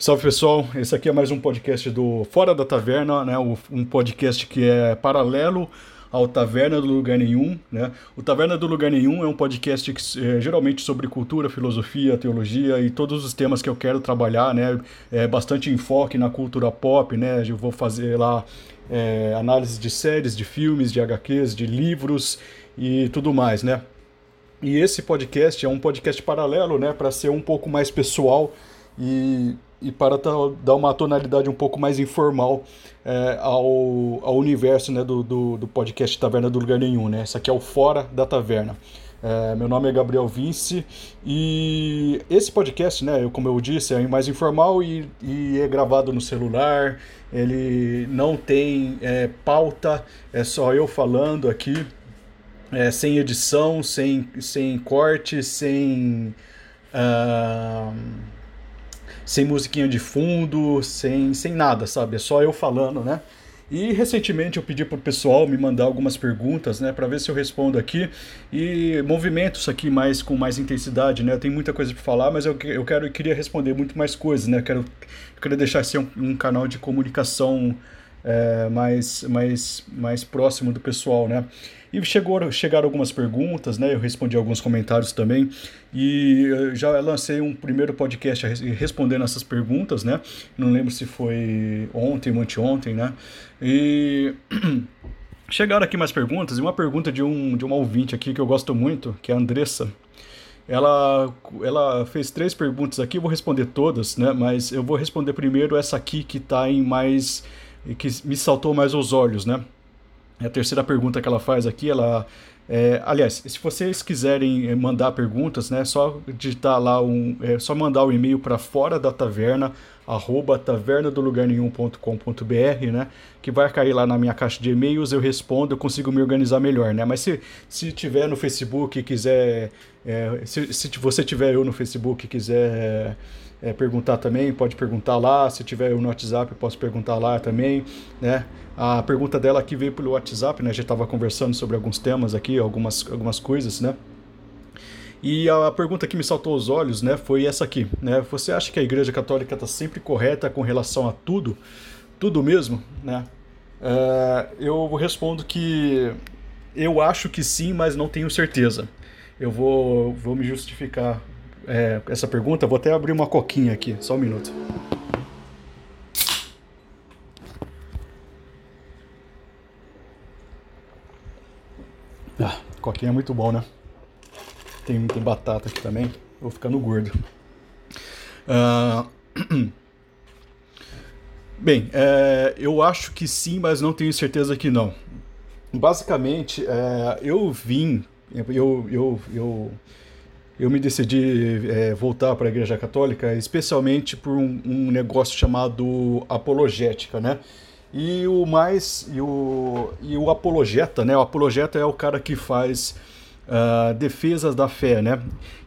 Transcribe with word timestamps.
Salve 0.00 0.22
pessoal, 0.22 0.66
esse 0.76 0.94
aqui 0.94 1.10
é 1.10 1.12
mais 1.12 1.30
um 1.30 1.38
podcast 1.38 1.90
do 1.90 2.26
Fora 2.30 2.54
da 2.54 2.64
Taverna, 2.64 3.22
né? 3.22 3.36
Um 3.70 3.84
podcast 3.84 4.46
que 4.46 4.66
é 4.66 4.94
paralelo 4.94 5.68
ao 6.10 6.26
Taverna 6.26 6.80
do 6.80 6.86
Lugar 6.86 7.18
Nenhum, 7.18 7.58
né? 7.70 7.92
O 8.16 8.22
Taverna 8.22 8.56
do 8.56 8.66
Lugar 8.66 8.90
Nenhum 8.90 9.22
é 9.22 9.28
um 9.28 9.36
podcast 9.36 9.92
que, 9.92 10.00
é, 10.18 10.40
geralmente 10.40 10.80
sobre 10.80 11.06
cultura, 11.06 11.50
filosofia, 11.50 12.16
teologia 12.16 12.80
e 12.80 12.88
todos 12.88 13.26
os 13.26 13.34
temas 13.34 13.60
que 13.60 13.68
eu 13.68 13.76
quero 13.76 14.00
trabalhar, 14.00 14.54
né? 14.54 14.80
É 15.12 15.28
bastante 15.28 15.68
enfoque 15.68 16.16
na 16.16 16.30
cultura 16.30 16.70
pop, 16.70 17.14
né? 17.14 17.44
Eu 17.46 17.58
vou 17.58 17.70
fazer 17.70 18.18
lá 18.18 18.42
é, 18.90 19.34
análise 19.38 19.78
de 19.78 19.90
séries, 19.90 20.34
de 20.34 20.46
filmes, 20.46 20.90
de 20.90 20.98
HQs, 20.98 21.54
de 21.54 21.66
livros 21.66 22.38
e 22.78 23.10
tudo 23.10 23.34
mais, 23.34 23.62
né? 23.62 23.82
E 24.62 24.78
esse 24.78 25.02
podcast 25.02 25.62
é 25.62 25.68
um 25.68 25.78
podcast 25.78 26.22
paralelo, 26.22 26.78
né? 26.78 26.90
Para 26.94 27.10
ser 27.10 27.28
um 27.28 27.42
pouco 27.42 27.68
mais 27.68 27.90
pessoal 27.90 28.54
e 28.98 29.56
e 29.80 29.90
para 29.90 30.18
dar 30.62 30.74
uma 30.74 30.92
tonalidade 30.92 31.48
um 31.48 31.54
pouco 31.54 31.78
mais 31.78 31.98
informal 31.98 32.64
é, 33.04 33.38
ao, 33.40 34.20
ao 34.22 34.36
universo 34.36 34.92
né, 34.92 35.02
do, 35.02 35.22
do, 35.22 35.56
do, 35.56 35.66
podcast 35.66 36.18
Taverna 36.18 36.50
do 36.50 36.58
Lugar 36.58 36.78
Nenhum. 36.78 37.08
Né? 37.08 37.22
Esse 37.22 37.36
aqui 37.36 37.48
é 37.48 37.52
o 37.52 37.60
Fora 37.60 38.06
da 38.12 38.26
Taverna. 38.26 38.76
É, 39.22 39.54
meu 39.54 39.68
nome 39.68 39.88
é 39.88 39.92
Gabriel 39.92 40.26
Vince 40.26 40.84
e 41.24 42.22
esse 42.30 42.50
podcast, 42.50 43.04
né, 43.04 43.28
como 43.30 43.48
eu 43.48 43.60
disse, 43.60 43.92
é 43.92 44.00
mais 44.08 44.28
informal 44.28 44.82
e, 44.82 45.06
e 45.22 45.60
é 45.60 45.68
gravado 45.68 46.12
no 46.12 46.20
celular. 46.20 46.98
Ele 47.32 48.06
não 48.08 48.36
tem 48.36 48.98
é, 49.02 49.28
pauta, 49.44 50.04
é 50.32 50.42
só 50.42 50.74
eu 50.74 50.86
falando 50.86 51.50
aqui, 51.50 51.86
é, 52.72 52.90
sem 52.90 53.18
edição, 53.18 53.82
sem, 53.82 54.28
sem 54.40 54.78
corte, 54.78 55.42
sem. 55.42 56.34
Uh, 56.92 57.94
sem 59.24 59.44
musiquinha 59.44 59.88
de 59.88 59.98
fundo, 59.98 60.82
sem, 60.82 61.32
sem 61.34 61.52
nada, 61.52 61.86
sabe? 61.86 62.16
É 62.16 62.18
só 62.18 62.42
eu 62.42 62.52
falando, 62.52 63.00
né? 63.00 63.20
E 63.70 63.92
recentemente 63.92 64.56
eu 64.56 64.64
pedi 64.64 64.84
para 64.84 64.98
o 64.98 65.00
pessoal 65.00 65.46
me 65.46 65.56
mandar 65.56 65.84
algumas 65.84 66.16
perguntas, 66.16 66.80
né, 66.80 66.92
para 66.92 67.06
ver 67.06 67.20
se 67.20 67.30
eu 67.30 67.34
respondo 67.36 67.78
aqui 67.78 68.10
e 68.52 69.00
movimento 69.02 69.60
isso 69.60 69.70
aqui 69.70 69.88
mais 69.88 70.22
com 70.22 70.36
mais 70.36 70.58
intensidade, 70.58 71.22
né? 71.22 71.36
Tem 71.38 71.50
muita 71.50 71.72
coisa 71.72 71.94
para 71.94 72.02
falar, 72.02 72.32
mas 72.32 72.46
eu, 72.46 72.58
eu 72.64 72.84
quero 72.84 73.08
queria 73.12 73.32
responder 73.34 73.72
muito 73.72 73.96
mais 73.96 74.16
coisas, 74.16 74.48
né? 74.48 74.58
Eu 74.58 74.62
quero 74.64 74.84
eu 75.44 75.56
deixar 75.56 75.84
ser 75.84 75.98
um, 75.98 76.08
um 76.16 76.36
canal 76.36 76.66
de 76.66 76.78
comunicação 76.78 77.76
é, 78.24 78.68
mais 78.68 79.22
mais 79.24 79.84
mais 79.88 80.24
próximo 80.24 80.72
do 80.72 80.80
pessoal, 80.80 81.28
né? 81.28 81.44
E 81.92 82.02
chegou, 82.04 82.50
chegaram 82.52 82.86
algumas 82.86 83.10
perguntas, 83.10 83.76
né? 83.76 83.92
Eu 83.92 83.98
respondi 83.98 84.36
alguns 84.36 84.60
comentários 84.60 85.10
também. 85.12 85.50
E 85.92 86.48
já 86.72 86.88
lancei 87.00 87.40
um 87.40 87.52
primeiro 87.52 87.92
podcast 87.92 88.46
respondendo 88.46 89.24
essas 89.24 89.42
perguntas, 89.42 90.04
né? 90.04 90.20
Não 90.56 90.70
lembro 90.70 90.92
se 90.92 91.04
foi 91.04 91.88
ontem 91.92 92.32
ou 92.32 92.40
anteontem, 92.40 92.94
né? 92.94 93.12
E 93.60 94.34
chegaram 95.50 95.82
aqui 95.84 95.96
mais 95.96 96.12
perguntas. 96.12 96.58
E 96.58 96.60
uma 96.60 96.72
pergunta 96.72 97.10
de, 97.10 97.24
um, 97.24 97.56
de 97.56 97.64
uma 97.64 97.74
ouvinte 97.74 98.14
aqui 98.14 98.32
que 98.32 98.40
eu 98.40 98.46
gosto 98.46 98.72
muito, 98.72 99.16
que 99.20 99.32
é 99.32 99.34
a 99.34 99.38
Andressa. 99.38 99.92
Ela, 100.68 101.34
ela 101.62 102.06
fez 102.06 102.30
três 102.30 102.54
perguntas 102.54 103.00
aqui, 103.00 103.18
eu 103.18 103.20
vou 103.20 103.28
responder 103.28 103.66
todas, 103.66 104.16
né? 104.16 104.32
Mas 104.32 104.70
eu 104.70 104.84
vou 104.84 104.96
responder 104.96 105.32
primeiro 105.32 105.74
essa 105.74 105.96
aqui 105.96 106.22
que 106.22 106.38
está 106.38 106.70
em 106.70 106.80
mais. 106.80 107.42
Que 107.98 108.08
me 108.24 108.36
saltou 108.36 108.74
mais 108.74 108.94
aos 108.94 109.12
olhos, 109.12 109.44
né? 109.44 109.62
A 110.38 110.48
terceira 110.48 110.82
pergunta 110.82 111.20
que 111.20 111.28
ela 111.28 111.40
faz 111.40 111.66
aqui, 111.66 111.90
ela 111.90 112.26
é, 112.72 113.02
aliás, 113.04 113.42
se 113.44 113.58
vocês 113.58 114.00
quiserem 114.00 114.68
eh, 114.68 114.76
mandar 114.76 115.10
perguntas, 115.10 115.70
né, 115.70 115.84
só 115.84 116.20
digitar 116.28 116.80
lá 116.80 117.02
um, 117.02 117.36
é 117.40 117.58
só 117.58 117.74
mandar 117.74 118.04
o 118.04 118.10
um 118.10 118.12
e-mail 118.12 118.38
para 118.38 118.58
fora 118.58 118.96
da 118.96 119.10
taverna 119.10 119.72
arroba 120.06 120.56
tavernadolugarnenhum.com.br, 120.56 122.92
né, 122.92 123.08
que 123.42 123.50
vai 123.50 123.68
cair 123.72 123.92
lá 123.92 124.06
na 124.06 124.16
minha 124.16 124.32
caixa 124.32 124.62
de 124.62 124.70
e-mails, 124.70 125.10
eu 125.10 125.18
respondo, 125.18 125.74
eu 125.74 125.78
consigo 125.78 126.12
me 126.12 126.22
organizar 126.22 126.60
melhor, 126.60 126.94
né, 126.94 127.04
mas 127.04 127.18
se, 127.18 127.40
se 127.68 127.90
tiver 127.90 128.28
no 128.28 128.36
Facebook 128.36 129.00
e 129.00 129.02
quiser, 129.02 129.72
é, 130.06 130.42
se, 130.44 130.72
se 130.72 130.88
você 130.96 131.24
tiver 131.24 131.54
eu 131.54 131.64
no 131.64 131.72
Facebook 131.72 132.24
e 132.24 132.28
quiser 132.28 133.16
é, 133.62 133.72
perguntar 133.72 134.16
também, 134.16 134.52
pode 134.52 134.76
perguntar 134.76 135.16
lá. 135.16 135.48
Se 135.50 135.62
tiver 135.64 135.92
eu 135.92 136.00
no 136.00 136.08
WhatsApp, 136.08 136.54
posso 136.54 136.78
perguntar 136.78 137.16
lá 137.16 137.38
também, 137.38 137.84
né? 138.20 138.44
A 138.76 139.02
pergunta 139.02 139.38
dela 139.38 139.60
aqui 139.60 139.76
veio 139.76 139.92
pelo 139.92 140.12
WhatsApp, 140.12 140.62
né? 140.62 140.70
Gente 140.70 140.82
estava 140.82 141.06
conversando 141.06 141.54
sobre 141.54 141.76
alguns 141.76 141.98
temas 141.98 142.34
aqui, 142.34 142.58
algumas, 142.58 143.06
algumas 143.10 143.38
coisas, 143.38 143.80
né? 143.80 143.94
E 145.22 145.50
a 145.50 145.70
pergunta 145.70 146.06
que 146.06 146.16
me 146.16 146.24
saltou 146.24 146.54
aos 146.54 146.70
olhos, 146.70 147.02
né, 147.02 147.14
foi 147.14 147.44
essa 147.44 147.62
aqui, 147.62 147.86
né? 148.00 148.24
Você 148.30 148.52
acha 148.52 148.72
que 148.72 148.80
a 148.80 148.82
Igreja 148.82 149.12
Católica 149.12 149.52
está 149.54 149.66
sempre 149.66 150.00
correta 150.00 150.48
com 150.48 150.62
relação 150.62 151.06
a 151.06 151.12
tudo, 151.12 151.58
tudo 152.18 152.42
mesmo, 152.42 152.82
né? 153.04 153.24
É, 153.82 154.48
eu 154.58 154.94
respondo 154.94 155.44
que 155.44 156.10
eu 156.74 157.02
acho 157.02 157.28
que 157.28 157.44
sim, 157.44 157.74
mas 157.74 157.96
não 157.96 158.08
tenho 158.08 158.30
certeza. 158.30 158.88
Eu 159.38 159.50
vou, 159.50 160.14
vou 160.14 160.34
me 160.34 160.44
justificar 160.44 161.20
é, 161.66 162.00
essa 162.08 162.26
pergunta, 162.26 162.66
vou 162.66 162.76
até 162.76 162.92
abrir 162.92 163.12
uma 163.12 163.26
coquinha 163.26 163.72
aqui, 163.72 163.96
só 164.00 164.14
um 164.14 164.18
minuto. 164.18 164.52
Ah, 172.40 172.56
coquinha 172.80 173.10
é 173.10 173.12
muito 173.12 173.34
bom, 173.34 173.52
né? 173.52 173.64
Tem, 174.86 175.06
tem 175.06 175.22
batata 175.22 175.68
aqui 175.68 175.80
também, 175.80 176.12
vou 176.40 176.50
ficando 176.50 176.78
gordo. 176.78 177.12
Uh, 178.48 179.08
bem, 181.58 181.90
é, 181.92 182.54
eu 182.56 182.82
acho 182.82 183.12
que 183.12 183.28
sim, 183.28 183.58
mas 183.60 183.80
não 183.80 183.92
tenho 183.92 184.12
certeza 184.12 184.56
que 184.56 184.70
não. 184.70 184.94
Basicamente, 185.72 186.66
é, 186.66 187.18
eu 187.22 187.52
vim, 187.52 188.04
eu, 188.34 188.88
eu, 188.90 189.20
eu 189.32 189.70
eu 190.60 190.68
me 190.68 190.78
decidi 190.78 191.70
é, 191.70 191.94
voltar 191.94 192.36
para 192.36 192.46
a 192.46 192.50
Igreja 192.50 192.76
Católica, 192.76 193.34
especialmente 193.34 194.14
por 194.14 194.32
um, 194.32 194.60
um, 194.64 194.90
negócio 194.90 195.36
chamado 195.36 196.22
apologética, 196.28 197.18
né? 197.18 197.38
E 197.94 198.26
o 198.26 198.44
mais 198.44 199.08
e 199.12 199.20
o, 199.22 199.90
e 200.02 200.16
o 200.18 200.28
apologeta, 200.28 201.02
né? 201.02 201.16
O 201.16 201.20
apologeta 201.22 201.78
é 201.78 201.84
o 201.84 201.94
cara 201.94 202.20
que 202.20 202.36
faz 202.36 202.94
uh, 203.48 203.94
defesas 203.94 204.54
da 204.54 204.68
fé, 204.68 205.00
né? 205.00 205.18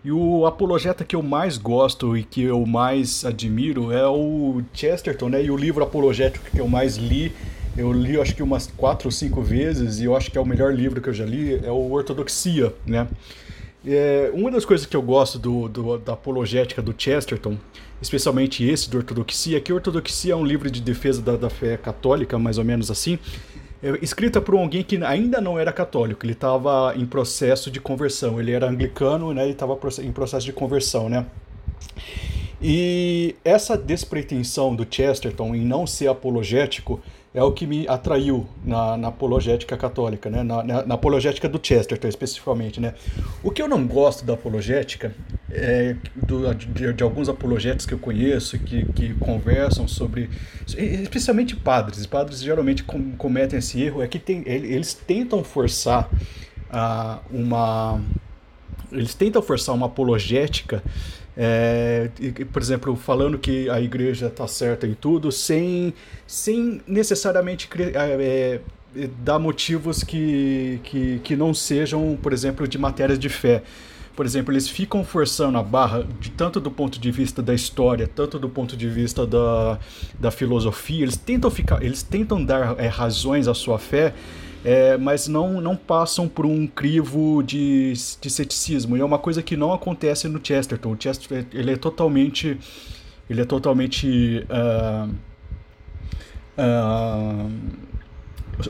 E 0.05 0.11
o 0.11 0.45
apologeta 0.45 1.03
que 1.03 1.15
eu 1.15 1.23
mais 1.23 1.57
gosto 1.57 2.15
e 2.15 2.23
que 2.23 2.43
eu 2.43 2.63
mais 2.63 3.25
admiro 3.25 3.91
é 3.91 4.07
o 4.07 4.61
Chesterton, 4.73 5.29
né? 5.29 5.43
E 5.43 5.49
o 5.49 5.57
livro 5.57 5.83
apologético 5.83 6.45
que 6.51 6.61
eu 6.61 6.67
mais 6.67 6.97
li 6.97 7.31
eu 7.75 7.91
li 7.91 8.19
acho 8.21 8.35
que 8.35 8.43
umas 8.43 8.67
quatro 8.67 9.07
ou 9.07 9.11
cinco 9.11 9.41
vezes 9.41 9.99
e 9.99 10.05
eu 10.05 10.15
acho 10.15 10.29
que 10.29 10.37
é 10.37 10.41
o 10.41 10.45
melhor 10.45 10.71
livro 10.71 11.01
que 11.01 11.09
eu 11.09 11.13
já 11.13 11.25
li 11.25 11.55
é 11.65 11.71
o 11.71 11.91
Ortodoxia, 11.91 12.71
né? 12.85 13.07
É, 13.85 14.31
uma 14.33 14.49
das 14.49 14.63
coisas 14.63 14.85
que 14.85 14.95
eu 14.95 15.01
gosto 15.01 15.37
do, 15.37 15.67
do, 15.67 15.97
da 15.97 16.13
apologética 16.13 16.81
do 16.81 16.95
Chesterton, 16.97 17.57
especialmente 18.01 18.63
esse 18.63 18.89
do 18.89 18.97
Ortodoxia, 18.97 19.57
é 19.57 19.59
que 19.59 19.73
Ortodoxia 19.73 20.33
é 20.33 20.35
um 20.35 20.45
livro 20.45 20.71
de 20.71 20.81
defesa 20.81 21.21
da, 21.21 21.35
da 21.35 21.49
fé 21.49 21.75
católica, 21.75 22.39
mais 22.39 22.57
ou 22.57 22.63
menos 22.63 22.89
assim, 22.89 23.19
é, 23.83 23.97
escrita 24.01 24.39
por 24.39 24.55
alguém 24.55 24.83
que 24.83 25.03
ainda 25.03 25.41
não 25.41 25.59
era 25.59 25.73
católico, 25.73 26.25
ele 26.25 26.31
estava 26.31 26.93
em 26.95 27.05
processo 27.05 27.69
de 27.69 27.81
conversão, 27.81 28.39
ele 28.39 28.53
era 28.53 28.69
anglicano 28.69 29.33
né, 29.33 29.47
e 29.47 29.51
estava 29.51 29.77
em 30.01 30.11
processo 30.13 30.45
de 30.45 30.53
conversão. 30.53 31.09
Né? 31.09 31.25
E 32.61 33.35
essa 33.43 33.77
despretensão 33.77 34.73
do 34.73 34.87
Chesterton 34.89 35.53
em 35.53 35.65
não 35.65 35.85
ser 35.85 36.07
apologético 36.07 37.01
é 37.33 37.41
o 37.41 37.51
que 37.51 37.65
me 37.65 37.87
atraiu 37.87 38.45
na, 38.63 38.95
na 38.95 39.07
apologética 39.07 39.75
católica, 39.75 40.29
né? 40.29 40.43
Na, 40.43 40.63
na, 40.63 40.85
na, 40.85 40.95
apologética 40.95 41.49
do 41.49 41.59
Chesterton 41.61 42.07
especificamente. 42.07 42.79
Né? 42.79 42.93
O 43.41 43.49
que 43.49 43.61
eu 43.61 43.67
não 43.67 43.87
gosto 43.87 44.23
da 44.23 44.35
apologética, 44.35 45.15
é, 45.49 45.95
do, 46.15 46.53
de, 46.53 46.93
de, 46.93 47.03
alguns 47.03 47.27
apologetas 47.29 47.87
que 47.87 47.93
eu 47.93 47.97
conheço, 47.97 48.59
que, 48.59 48.85
que 48.93 49.15
conversam 49.15 49.87
sobre, 49.87 50.29
especialmente 50.67 51.55
padres, 51.55 52.05
padres 52.05 52.39
geralmente 52.39 52.83
com, 52.83 53.13
cometem 53.13 53.57
esse 53.57 53.81
erro, 53.81 54.03
é 54.03 54.07
que 54.07 54.19
tem, 54.19 54.43
eles 54.45 54.93
tentam 54.93 55.43
forçar 55.43 56.07
uh, 56.69 57.19
uma... 57.31 57.99
Eles 58.91 59.15
tentam 59.15 59.41
forçar 59.41 59.73
uma 59.73 59.87
apologética 59.87 60.83
é, 61.35 62.09
por 62.51 62.61
exemplo, 62.61 62.95
falando 62.95 63.37
que 63.37 63.69
a 63.69 63.81
igreja 63.81 64.27
está 64.27 64.47
certa 64.47 64.85
em 64.85 64.93
tudo, 64.93 65.31
sem, 65.31 65.93
sem 66.27 66.81
necessariamente 66.87 67.67
é, 67.77 68.61
é, 68.95 69.09
dar 69.23 69.39
motivos 69.39 70.03
que, 70.03 70.79
que, 70.83 71.19
que 71.23 71.35
não 71.35 71.53
sejam, 71.53 72.17
por 72.21 72.33
exemplo, 72.33 72.67
de 72.67 72.77
matérias 72.77 73.17
de 73.17 73.29
fé. 73.29 73.63
Por 74.15 74.27
exemplo, 74.27 74.53
eles 74.53 74.69
ficam 74.69 75.03
forçando 75.03 75.57
a 75.57 75.63
barra, 75.63 76.05
de, 76.19 76.29
tanto 76.29 76.59
do 76.59 76.69
ponto 76.69 76.99
de 76.99 77.09
vista 77.09 77.41
da 77.41 77.53
história, 77.53 78.07
tanto 78.07 78.37
do 78.37 78.47
ponto 78.47 78.77
de 78.77 78.87
vista 78.87 79.25
da, 79.25 79.79
da 80.19 80.29
filosofia, 80.29 81.03
eles 81.03 81.17
tentam, 81.17 81.49
ficar, 81.49 81.83
eles 81.83 82.03
tentam 82.03 82.43
dar 82.43 82.75
é, 82.77 82.87
razões 82.87 83.47
à 83.47 83.55
sua 83.55 83.79
fé 83.79 84.13
é, 84.63 84.97
mas 84.97 85.27
não, 85.27 85.59
não 85.59 85.75
passam 85.75 86.27
por 86.27 86.45
um 86.45 86.65
crivo 86.65 87.43
de, 87.43 87.93
de 88.21 88.29
ceticismo. 88.29 88.95
E 88.95 89.01
é 89.01 89.05
uma 89.05 89.19
coisa 89.19 89.41
que 89.41 89.57
não 89.57 89.73
acontece 89.73 90.27
no 90.27 90.39
Chesterton. 90.43 90.93
O 90.93 90.97
Chesterton 90.99 91.47
ele 91.53 91.71
é 91.71 91.75
totalmente 91.75 92.57
ele 93.29 93.41
é 93.41 93.45
totalmente 93.45 94.45
uh, 94.49 95.09
uh, 96.57 97.51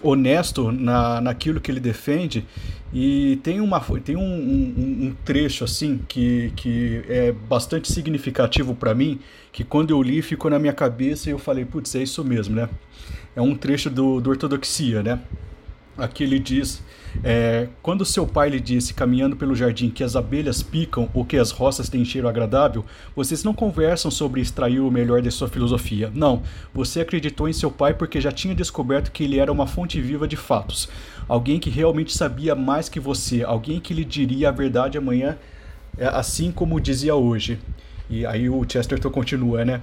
honesto 0.01 0.71
na, 0.71 1.19
naquilo 1.19 1.59
que 1.59 1.71
ele 1.71 1.79
defende 1.79 2.45
e 2.93 3.39
tem, 3.41 3.59
uma, 3.59 3.79
tem 4.03 4.15
um, 4.15 4.21
um, 4.21 5.07
um 5.07 5.15
trecho 5.25 5.63
assim 5.63 5.99
que, 6.07 6.53
que 6.55 7.03
é 7.09 7.31
bastante 7.31 7.91
significativo 7.91 8.75
para 8.75 8.93
mim, 8.93 9.19
que 9.51 9.63
quando 9.63 9.89
eu 9.89 10.01
li 10.01 10.21
ficou 10.21 10.51
na 10.51 10.59
minha 10.59 10.73
cabeça 10.73 11.27
e 11.27 11.33
eu 11.33 11.39
falei, 11.39 11.65
putz, 11.65 11.95
é 11.95 12.03
isso 12.03 12.23
mesmo, 12.23 12.55
né? 12.55 12.69
É 13.35 13.41
um 13.41 13.55
trecho 13.55 13.89
do, 13.89 14.21
do 14.21 14.29
Ortodoxia, 14.29 15.01
né? 15.01 15.19
Aqui 15.97 16.23
ele 16.23 16.39
diz: 16.39 16.81
é, 17.23 17.67
quando 17.81 18.05
seu 18.05 18.25
pai 18.25 18.49
lhe 18.49 18.59
disse, 18.59 18.93
caminhando 18.93 19.35
pelo 19.35 19.55
jardim, 19.55 19.89
que 19.89 20.03
as 20.03 20.15
abelhas 20.15 20.63
picam 20.63 21.09
ou 21.13 21.23
que 21.23 21.37
as 21.37 21.51
roças 21.51 21.89
têm 21.89 22.03
cheiro 22.03 22.27
agradável, 22.27 22.83
vocês 23.15 23.43
não 23.43 23.53
conversam 23.53 24.09
sobre 24.09 24.41
extrair 24.41 24.79
o 24.79 24.89
melhor 24.89 25.21
de 25.21 25.29
sua 25.29 25.47
filosofia. 25.47 26.11
Não, 26.13 26.41
você 26.73 27.01
acreditou 27.01 27.47
em 27.47 27.53
seu 27.53 27.69
pai 27.69 27.93
porque 27.93 28.19
já 28.19 28.31
tinha 28.31 28.55
descoberto 28.55 29.11
que 29.11 29.23
ele 29.23 29.37
era 29.37 29.51
uma 29.51 29.67
fonte 29.67 30.01
viva 30.01 30.27
de 30.27 30.35
fatos. 30.35 30.89
Alguém 31.27 31.59
que 31.59 31.69
realmente 31.69 32.15
sabia 32.15 32.55
mais 32.55 32.89
que 32.89 32.99
você, 32.99 33.43
alguém 33.43 33.79
que 33.79 33.93
lhe 33.93 34.03
diria 34.03 34.49
a 34.49 34.51
verdade 34.51 34.97
amanhã, 34.97 35.37
é, 35.97 36.07
assim 36.07 36.51
como 36.51 36.81
dizia 36.81 37.15
hoje. 37.15 37.59
E 38.09 38.25
aí 38.25 38.49
o 38.49 38.65
Chesterton 38.67 39.09
continua, 39.09 39.63
né? 39.63 39.81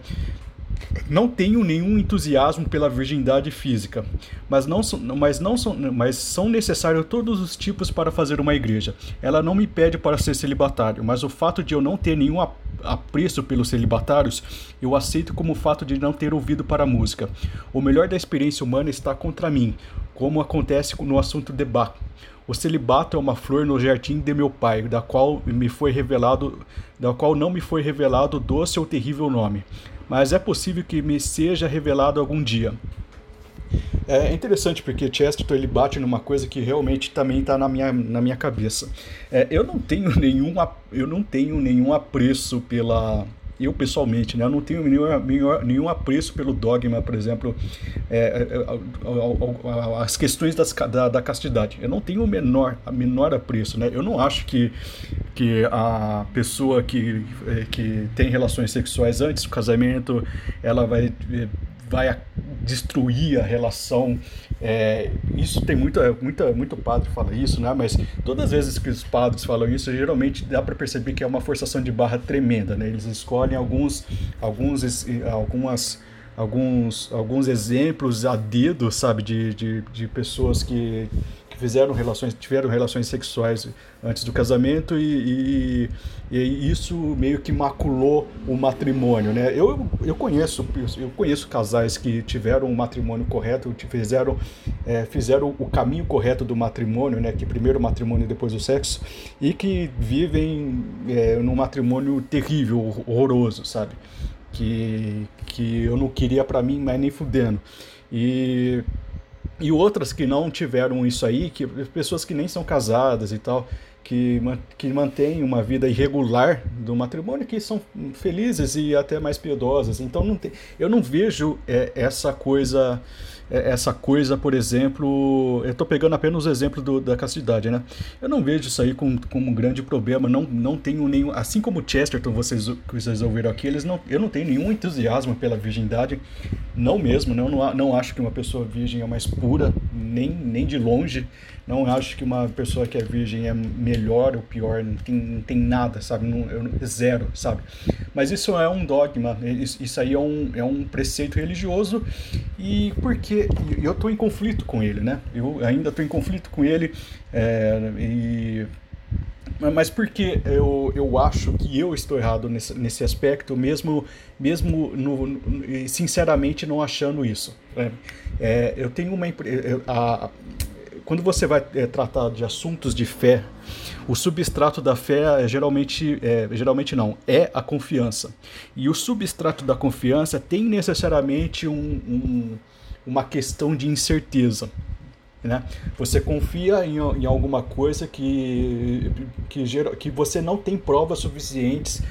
Não 1.09 1.29
tenho 1.29 1.63
nenhum 1.63 1.99
entusiasmo 1.99 2.69
pela 2.69 2.89
virgindade 2.89 3.51
física, 3.51 4.05
mas 4.49 4.67
não, 4.67 4.81
mas 5.17 5.39
não 5.39 5.57
são, 5.57 5.75
mas 5.93 6.17
são 6.17 6.49
necessários 6.49 7.07
todos 7.07 7.41
os 7.41 7.57
tipos 7.57 7.91
para 7.91 8.11
fazer 8.11 8.41
uma 8.41 8.55
igreja. 8.55 8.95
Ela 9.23 9.43
não 9.43 9.55
me 9.55 9.67
pede 9.67 9.99
para 9.99 10.19
ser 10.19 10.35
celibatário, 10.35 11.05
mas 11.05 11.23
o 11.23 11.29
fato 11.29 11.63
de 11.63 11.75
eu 11.75 11.81
não 11.81 11.97
ter 11.97 12.17
nenhum 12.17 12.41
apreço 12.83 13.43
pelos 13.43 13.69
celibatários, 13.69 14.43
eu 14.81 14.97
aceito 14.97 15.35
como 15.35 15.53
o 15.53 15.57
fato 15.57 15.85
de 15.85 15.99
não 15.99 16.13
ter 16.13 16.35
ouvido 16.35 16.65
para 16.65 16.83
a 16.83 16.87
música. 16.87 17.29
O 17.73 17.81
melhor 17.81 18.09
da 18.09 18.17
experiência 18.17 18.65
humana 18.65 18.91
está 18.91 19.15
contra 19.15 19.51
mim, 19.51 19.75
como 20.15 20.41
acontece 20.41 21.01
no 21.03 21.19
assunto 21.19 21.53
de 21.53 21.65
Bach. 21.65 21.93
O 22.49 22.55
celibato 22.55 23.17
é 23.17 23.21
uma 23.21 23.37
flor 23.37 23.65
no 23.65 23.79
jardim 23.79 24.19
de 24.19 24.35
meu 24.35 24.51
pai, 24.51 24.83
da 24.83 25.01
qual 25.01 25.41
me 25.47 25.69
foi 25.69 25.93
revelado, 25.93 26.59
da 26.99 27.13
qual 27.13 27.37
não 27.37 27.49
me 27.49 27.61
foi 27.61 27.81
revelado 27.81 28.41
doce 28.41 28.81
ou 28.81 28.85
terrível 28.85 29.31
nome 29.31 29.63
mas 30.11 30.33
é 30.33 30.41
possível 30.41 30.83
que 30.83 31.01
me 31.01 31.21
seja 31.21 31.69
revelado 31.69 32.19
algum 32.19 32.43
dia. 32.43 32.75
É 34.09 34.33
interessante 34.33 34.83
porque 34.83 35.09
Chesterton 35.11 35.55
ele 35.55 35.69
bate 35.69 36.01
numa 36.01 36.19
coisa 36.19 36.49
que 36.49 36.59
realmente 36.59 37.13
também 37.13 37.39
está 37.39 37.57
na 37.57 37.69
minha, 37.69 37.93
na 37.93 38.21
minha 38.21 38.37
cabeça. 38.37 38.91
É, 39.31 39.47
eu 39.53 39.63
não 39.63 39.79
tenho 39.79 40.11
nenhum 40.19 40.53
eu 40.91 41.07
não 41.07 41.23
tenho 41.23 41.61
nenhum 41.61 41.93
apreço 41.93 42.61
pela 42.63 43.25
eu 43.61 43.73
pessoalmente, 43.73 44.37
né, 44.37 44.45
eu 44.45 44.49
não 44.49 44.61
tenho 44.61 44.83
nenhum, 44.83 45.63
nenhum 45.63 45.89
apreço 45.89 46.33
pelo 46.33 46.53
dogma, 46.53 47.03
por 47.03 47.15
exemplo, 47.15 47.55
é, 48.11 48.19
é, 48.19 48.57
é 48.57 50.03
as 50.03 50.17
questões 50.17 50.55
das, 50.55 50.73
da, 50.73 51.09
da, 51.09 51.23
castidade. 51.23 51.79
Eu 51.81 51.89
não 51.89 52.01
tenho 52.01 52.25
o 52.25 52.27
menor, 52.27 52.77
a 52.87 52.91
menor 52.91 53.35
apreço, 53.35 53.79
né? 53.79 53.91
Eu 53.93 54.03
não 54.03 54.19
acho 54.19 54.47
que, 54.47 54.73
que 55.35 55.65
a 55.71 56.25
pessoa 56.33 56.83
que, 56.83 57.25
é, 57.47 57.67
que 57.71 58.09
tem 58.15 58.31
relações 58.31 58.71
sexuais 58.71 59.21
antes 59.21 59.45
do 59.45 59.51
casamento, 59.51 60.27
ela 60.63 60.87
vai 60.87 61.13
vai 61.91 62.17
destruir 62.63 63.41
a 63.41 63.43
relação. 63.43 64.19
É, 64.63 65.11
isso 65.37 65.61
tem 65.63 65.75
muita, 65.75 66.17
muita, 66.23 66.53
muito 66.53 66.77
padre 66.77 67.11
fala 67.11 67.35
isso, 67.35 67.61
né? 67.61 67.75
Mas 67.77 67.99
todas 68.25 68.45
as 68.47 68.51
vezes 68.53 68.79
que 68.79 68.89
os 68.89 69.03
padres 69.03 69.45
falam 69.45 69.69
isso, 69.69 69.91
geralmente 69.91 70.45
dá 70.45 70.63
para 70.63 70.75
perceber 70.75 71.13
que 71.13 71.25
é 71.25 71.27
uma 71.27 71.41
forçação 71.41 71.83
de 71.83 71.91
barra 71.91 72.19
tremenda, 72.19 72.77
né? 72.77 72.87
Eles 72.87 73.05
escolhem 73.05 73.57
alguns, 73.57 74.07
alguns, 74.41 75.07
algumas 75.31 76.01
alguns, 76.37 77.13
alguns 77.13 77.49
exemplos 77.49 78.25
a 78.25 78.35
dedo, 78.35 78.91
sabe, 78.91 79.23
de, 79.23 79.53
de, 79.53 79.83
de 79.93 80.09
pessoas 80.09 80.63
que 80.63 81.09
fizeram 81.61 81.93
relações, 81.93 82.35
tiveram 82.35 82.69
relações 82.69 83.07
sexuais 83.07 83.69
antes 84.03 84.25
do 84.25 84.33
casamento 84.33 84.97
e, 84.99 85.89
e, 86.31 86.37
e, 86.37 86.71
isso 86.71 86.95
meio 86.95 87.41
que 87.41 87.53
maculou 87.53 88.27
o 88.49 88.57
matrimônio, 88.57 89.33
né? 89.33 89.53
Eu, 89.55 89.87
eu 90.03 90.15
conheço 90.15 90.67
eu 90.97 91.11
conheço 91.11 91.47
casais 91.49 91.99
que 91.99 92.23
tiveram 92.23 92.67
um 92.67 92.75
matrimônio 92.75 93.27
correto, 93.27 93.75
fizeram 93.89 94.39
é, 94.87 95.05
fizeram 95.05 95.55
o 95.59 95.67
caminho 95.67 96.07
correto 96.07 96.45
do 96.45 96.57
matrimônio, 96.57 97.21
né? 97.21 97.31
Que 97.33 97.45
primeiro 97.45 97.79
o 97.79 97.83
matrimônio 97.83 98.25
e 98.25 98.29
depois 98.29 98.55
o 98.55 98.61
sexo 98.61 99.03
e 99.41 99.53
que 99.53 99.91
vivem 99.99 100.85
é, 101.09 101.37
num 101.37 101.55
matrimônio 101.55 102.23
terrível, 102.23 103.05
horroroso, 103.07 103.65
sabe? 103.65 103.93
Que 104.53 105.27
que 105.47 105.85
eu 105.85 105.97
não 105.97 106.09
queria 106.09 106.45
para 106.45 106.63
mim, 106.63 106.81
mas 106.81 106.99
nem 106.99 107.11
fudendo. 107.11 107.61
E 108.11 108.83
e 109.61 109.71
outras 109.71 110.13
que 110.13 110.27
não 110.27 110.51
tiveram 110.51 111.07
isso 111.07 111.27
aí, 111.27 111.51
que 111.51 111.67
pessoas 111.67 112.25
que 112.25 112.35
nem 112.35 112.49
são 112.49 112.65
casadas 112.65 113.33
e 113.33 113.39
tal, 113.39 113.69
que, 114.03 114.41
que 114.79 114.89
mantêm 114.89 115.43
uma 115.43 115.63
vida 115.63 115.89
irregular 115.89 116.63
do 116.67 116.97
matrimônio, 116.97 117.47
que 117.47 117.61
são 117.61 117.81
felizes 118.15 118.75
e 118.75 118.97
até 118.97 119.21
mais 119.21 119.39
piedosas. 119.39 120.01
Então 120.01 120.25
não 120.25 120.37
tem, 120.37 120.53
eu 120.79 120.89
não 120.89 121.03
vejo 121.03 121.59
é, 121.69 121.93
essa 121.95 122.33
coisa 122.33 123.01
essa 123.51 123.93
coisa, 123.93 124.37
por 124.37 124.55
exemplo, 124.55 125.63
eu 125.65 125.73
estou 125.73 125.87
pegando 125.87 126.15
apenas 126.15 126.47
o 126.47 126.51
exemplo 126.51 126.81
do, 126.81 127.01
da 127.01 127.17
castidade, 127.17 127.71
né? 127.71 127.83
Eu 128.23 128.29
não 128.29 128.43
vejo 128.43 128.69
isso 128.69 128.81
aí 128.81 128.95
como, 128.95 129.21
como 129.29 129.51
um 129.51 129.55
grande 129.55 129.83
problema, 129.83 130.29
não, 130.29 130.43
não 130.43 130.77
tenho 130.77 131.07
nenhum, 131.09 131.33
assim 131.33 131.61
como 131.61 131.83
Chesterton, 131.85 132.31
vocês, 132.33 132.69
vocês 132.93 133.23
ouviram 133.23 133.51
aqui, 133.51 133.67
eles 133.67 133.85
não, 133.85 134.01
eu 134.09 134.21
não 134.21 134.29
tenho 134.29 134.47
nenhum 134.47 134.71
entusiasmo 134.71 135.35
pela 135.35 135.57
virgindade, 135.57 136.21
não 136.75 136.99
mesmo, 136.99 137.35
não, 137.35 137.49
não, 137.49 137.75
não 137.75 137.97
acho 137.97 138.15
que 138.15 138.21
uma 138.21 138.31
pessoa 138.31 138.65
virgem 138.65 139.01
é 139.01 139.07
mais 139.07 139.27
pura, 139.27 139.75
nem, 139.93 140.31
nem 140.31 140.65
de 140.65 140.79
longe, 140.79 141.27
não 141.71 141.87
acho 141.87 142.17
que 142.17 142.25
uma 142.25 142.49
pessoa 142.49 142.85
que 142.85 142.99
é 142.99 143.03
virgem 143.03 143.47
é 143.47 143.55
melhor 143.55 144.35
ou 144.35 144.43
pior, 144.43 144.83
não 144.83 144.97
tem, 144.97 145.15
não 145.15 145.41
tem 145.41 145.57
nada, 145.57 146.03
sabe? 146.03 146.27
Não, 146.27 146.51
eu, 146.51 146.69
zero, 146.85 147.29
sabe? 147.33 147.63
Mas 148.13 148.33
isso 148.33 148.59
é 148.59 148.69
um 148.69 148.85
dogma, 148.85 149.39
isso, 149.43 149.81
isso 149.81 150.01
aí 150.01 150.15
é 150.15 150.19
um, 150.19 150.51
é 150.55 150.65
um 150.65 150.83
preceito 150.83 151.39
religioso 151.39 152.05
e 152.59 152.93
porque 153.01 153.49
eu 153.81 153.93
estou 153.93 154.11
em 154.11 154.17
conflito 154.17 154.65
com 154.65 154.83
ele, 154.83 155.01
né? 155.01 155.21
Eu 155.33 155.65
ainda 155.65 155.91
estou 155.91 156.05
em 156.05 156.09
conflito 156.09 156.51
com 156.51 156.65
ele 156.65 156.93
é, 157.33 157.79
e 157.99 158.67
mas 159.61 159.91
porque 159.91 160.41
eu, 160.47 160.91
eu 160.97 161.19
acho 161.19 161.53
que 161.53 161.79
eu 161.79 161.95
estou 161.95 162.17
errado 162.17 162.49
nesse, 162.49 162.73
nesse 162.79 163.05
aspecto, 163.05 163.55
mesmo, 163.55 164.07
mesmo 164.39 164.93
no, 164.97 165.27
no 165.27 165.89
sinceramente 165.89 166.65
não 166.65 166.83
achando 166.83 167.27
isso. 167.27 167.55
Né? 167.77 167.93
É, 168.41 168.73
eu 168.77 168.89
tenho 168.89 169.13
uma. 169.13 169.27
A, 169.87 170.31
quando 171.05 171.23
você 171.23 171.47
vai 171.47 171.65
é, 171.75 171.87
tratar 171.87 172.31
de 172.31 172.45
assuntos 172.45 172.95
de 172.95 173.05
fé, 173.05 173.45
o 174.09 174.15
substrato 174.15 174.81
da 174.81 174.97
fé 174.97 175.43
é 175.43 175.49
geralmente, 175.49 176.19
é, 176.23 176.49
geralmente 176.53 176.97
não, 176.97 177.17
é 177.27 177.51
a 177.55 177.63
confiança. 177.63 178.35
E 178.77 178.89
o 178.89 178.95
substrato 178.95 179.65
da 179.65 179.75
confiança 179.75 180.41
tem 180.41 180.65
necessariamente 180.65 181.67
um, 181.69 182.01
um, 182.09 182.59
uma 183.07 183.25
questão 183.25 183.77
de 183.77 183.89
incerteza. 183.89 184.71
Né? 185.43 185.65
Você 185.97 186.21
confia 186.21 186.85
em, 186.85 186.97
em 186.97 187.27
alguma 187.27 187.63
coisa 187.63 188.07
que, 188.07 189.11
que, 189.49 189.65
que 189.99 190.11
você 190.11 190.41
não 190.41 190.57
tem 190.57 190.77
provas 190.77 191.21
suficientes 191.21 192.03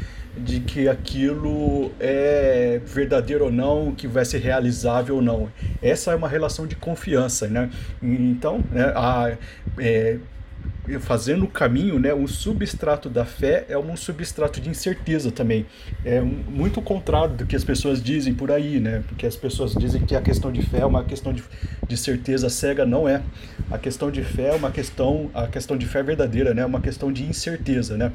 de 0.43 0.60
que 0.62 0.88
aquilo 0.88 1.91
é 2.00 2.81
verdadeiro 2.86 3.46
ou 3.46 3.51
não, 3.51 3.93
que 3.93 4.08
vai 4.08 4.25
ser 4.25 4.39
realizável 4.39 5.15
ou 5.15 5.22
não. 5.22 5.51
Essa 5.81 6.12
é 6.12 6.15
uma 6.15 6.27
relação 6.27 6.65
de 6.65 6.75
confiança, 6.75 7.48
né? 7.48 7.69
Então, 8.01 8.63
né, 8.72 8.91
a, 8.96 9.38
é, 9.77 10.17
fazendo 11.00 11.46
o 11.46 11.48
caminho, 11.48 12.00
né, 12.00 12.13
o 12.13 12.27
substrato 12.27 13.10
da 13.10 13.25
fé 13.25 13.65
é 13.69 13.77
um 13.77 13.96
substrato 13.96 14.60
de 14.60 14.69
incerteza 14.69 15.31
também. 15.31 15.65
É 16.03 16.22
muito 16.22 16.81
contrário 16.81 17.36
do 17.36 17.46
que 17.46 17.55
as 17.55 17.63
pessoas 17.63 18.01
dizem 18.01 18.34
por 18.34 18.51
aí, 18.51 18.79
né? 18.79 19.03
Porque 19.08 19.25
as 19.25 19.36
pessoas 19.36 19.74
dizem 19.74 20.01
que 20.05 20.15
a 20.15 20.22
questão 20.22 20.51
de 20.51 20.62
fé 20.62 20.79
é 20.79 20.86
uma 20.86 21.03
questão 21.03 21.34
de, 21.34 21.43
de 21.88 21.98
certeza 21.98 22.50
cega, 22.50 22.86
não 22.86 23.08
é. 23.08 23.22
A 23.69 23.77
questão 23.77 24.10
de 24.10 24.24
fé 24.24 24.50
é 24.50 24.55
uma 24.55 24.72
questão, 24.72 25.29
a 25.34 25.48
questão 25.48 25.77
de 25.77 25.86
fé 25.86 26.01
verdadeira, 26.01 26.53
né? 26.53 26.63
É 26.63 26.65
uma 26.65 26.81
questão 26.81 27.12
de 27.12 27.24
incerteza, 27.24 27.98
né? 27.98 28.12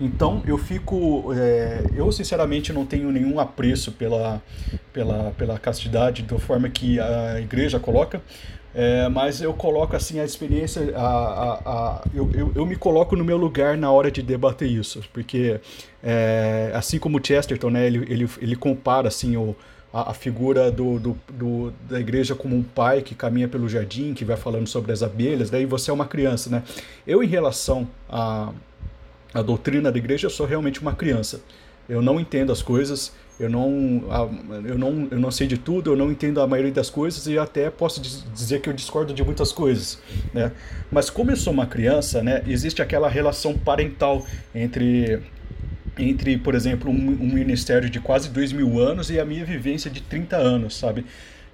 Então 0.00 0.42
eu 0.46 0.56
fico, 0.56 1.32
é, 1.34 1.84
eu 1.94 2.10
sinceramente 2.10 2.72
não 2.72 2.86
tenho 2.86 3.12
nenhum 3.12 3.38
apreço 3.38 3.92
pela, 3.92 4.42
pela, 4.92 5.32
pela 5.36 5.58
castidade 5.58 6.22
da 6.22 6.38
forma 6.38 6.68
que 6.70 6.98
a 6.98 7.38
igreja 7.38 7.78
coloca, 7.78 8.22
é, 8.74 9.08
mas 9.08 9.42
eu 9.42 9.52
coloco 9.52 9.94
assim 9.94 10.20
a 10.20 10.24
experiência, 10.24 10.96
a, 10.96 11.00
a, 11.00 11.52
a 11.66 12.04
eu, 12.14 12.30
eu, 12.32 12.52
eu, 12.54 12.64
me 12.64 12.76
coloco 12.76 13.16
no 13.16 13.24
meu 13.24 13.36
lugar 13.36 13.76
na 13.76 13.90
hora 13.90 14.10
de 14.10 14.22
debater 14.22 14.70
isso, 14.70 15.02
porque 15.12 15.60
é, 16.02 16.70
assim 16.74 16.98
como 16.98 17.20
Chesterton, 17.22 17.68
né, 17.68 17.86
ele, 17.86 17.98
ele, 18.10 18.30
ele 18.40 18.56
compara 18.56 19.08
assim 19.08 19.36
o, 19.36 19.56
a, 19.92 20.12
a 20.12 20.14
figura 20.14 20.70
do, 20.70 20.98
do, 21.00 21.18
do, 21.28 21.72
da 21.88 21.98
igreja 21.98 22.34
como 22.34 22.56
um 22.56 22.62
pai 22.62 23.02
que 23.02 23.14
caminha 23.14 23.48
pelo 23.48 23.68
jardim, 23.68 24.14
que 24.14 24.24
vai 24.24 24.36
falando 24.36 24.68
sobre 24.68 24.92
as 24.92 25.02
abelhas, 25.02 25.50
daí 25.50 25.66
você 25.66 25.90
é 25.90 25.94
uma 25.94 26.06
criança, 26.06 26.48
né? 26.48 26.62
Eu 27.04 27.24
em 27.24 27.26
relação 27.26 27.88
a 28.08 28.52
a 29.32 29.42
doutrina 29.42 29.90
da 29.90 29.98
igreja, 29.98 30.26
eu 30.26 30.30
sou 30.30 30.46
realmente 30.46 30.80
uma 30.80 30.94
criança. 30.94 31.40
Eu 31.88 32.00
não 32.00 32.20
entendo 32.20 32.52
as 32.52 32.62
coisas, 32.62 33.12
eu 33.38 33.48
não, 33.48 34.04
eu, 34.64 34.78
não, 34.78 35.08
eu 35.10 35.18
não 35.18 35.30
sei 35.30 35.46
de 35.46 35.56
tudo, 35.56 35.92
eu 35.92 35.96
não 35.96 36.12
entendo 36.12 36.40
a 36.40 36.46
maioria 36.46 36.70
das 36.70 36.90
coisas 36.90 37.26
e 37.26 37.38
até 37.38 37.70
posso 37.70 38.00
dizer 38.00 38.60
que 38.60 38.68
eu 38.68 38.72
discordo 38.72 39.14
de 39.14 39.24
muitas 39.24 39.50
coisas, 39.50 39.98
né? 40.34 40.52
Mas 40.92 41.08
como 41.08 41.30
eu 41.30 41.36
sou 41.36 41.52
uma 41.52 41.66
criança, 41.66 42.22
né, 42.22 42.42
existe 42.46 42.82
aquela 42.82 43.08
relação 43.08 43.56
parental 43.56 44.26
entre, 44.54 45.20
entre 45.98 46.36
por 46.36 46.54
exemplo, 46.54 46.90
um, 46.90 46.94
um 46.94 47.32
ministério 47.32 47.88
de 47.88 47.98
quase 47.98 48.28
dois 48.28 48.52
mil 48.52 48.78
anos 48.78 49.10
e 49.10 49.18
a 49.18 49.24
minha 49.24 49.44
vivência 49.44 49.90
de 49.90 50.02
30 50.02 50.36
anos, 50.36 50.76
sabe? 50.76 51.06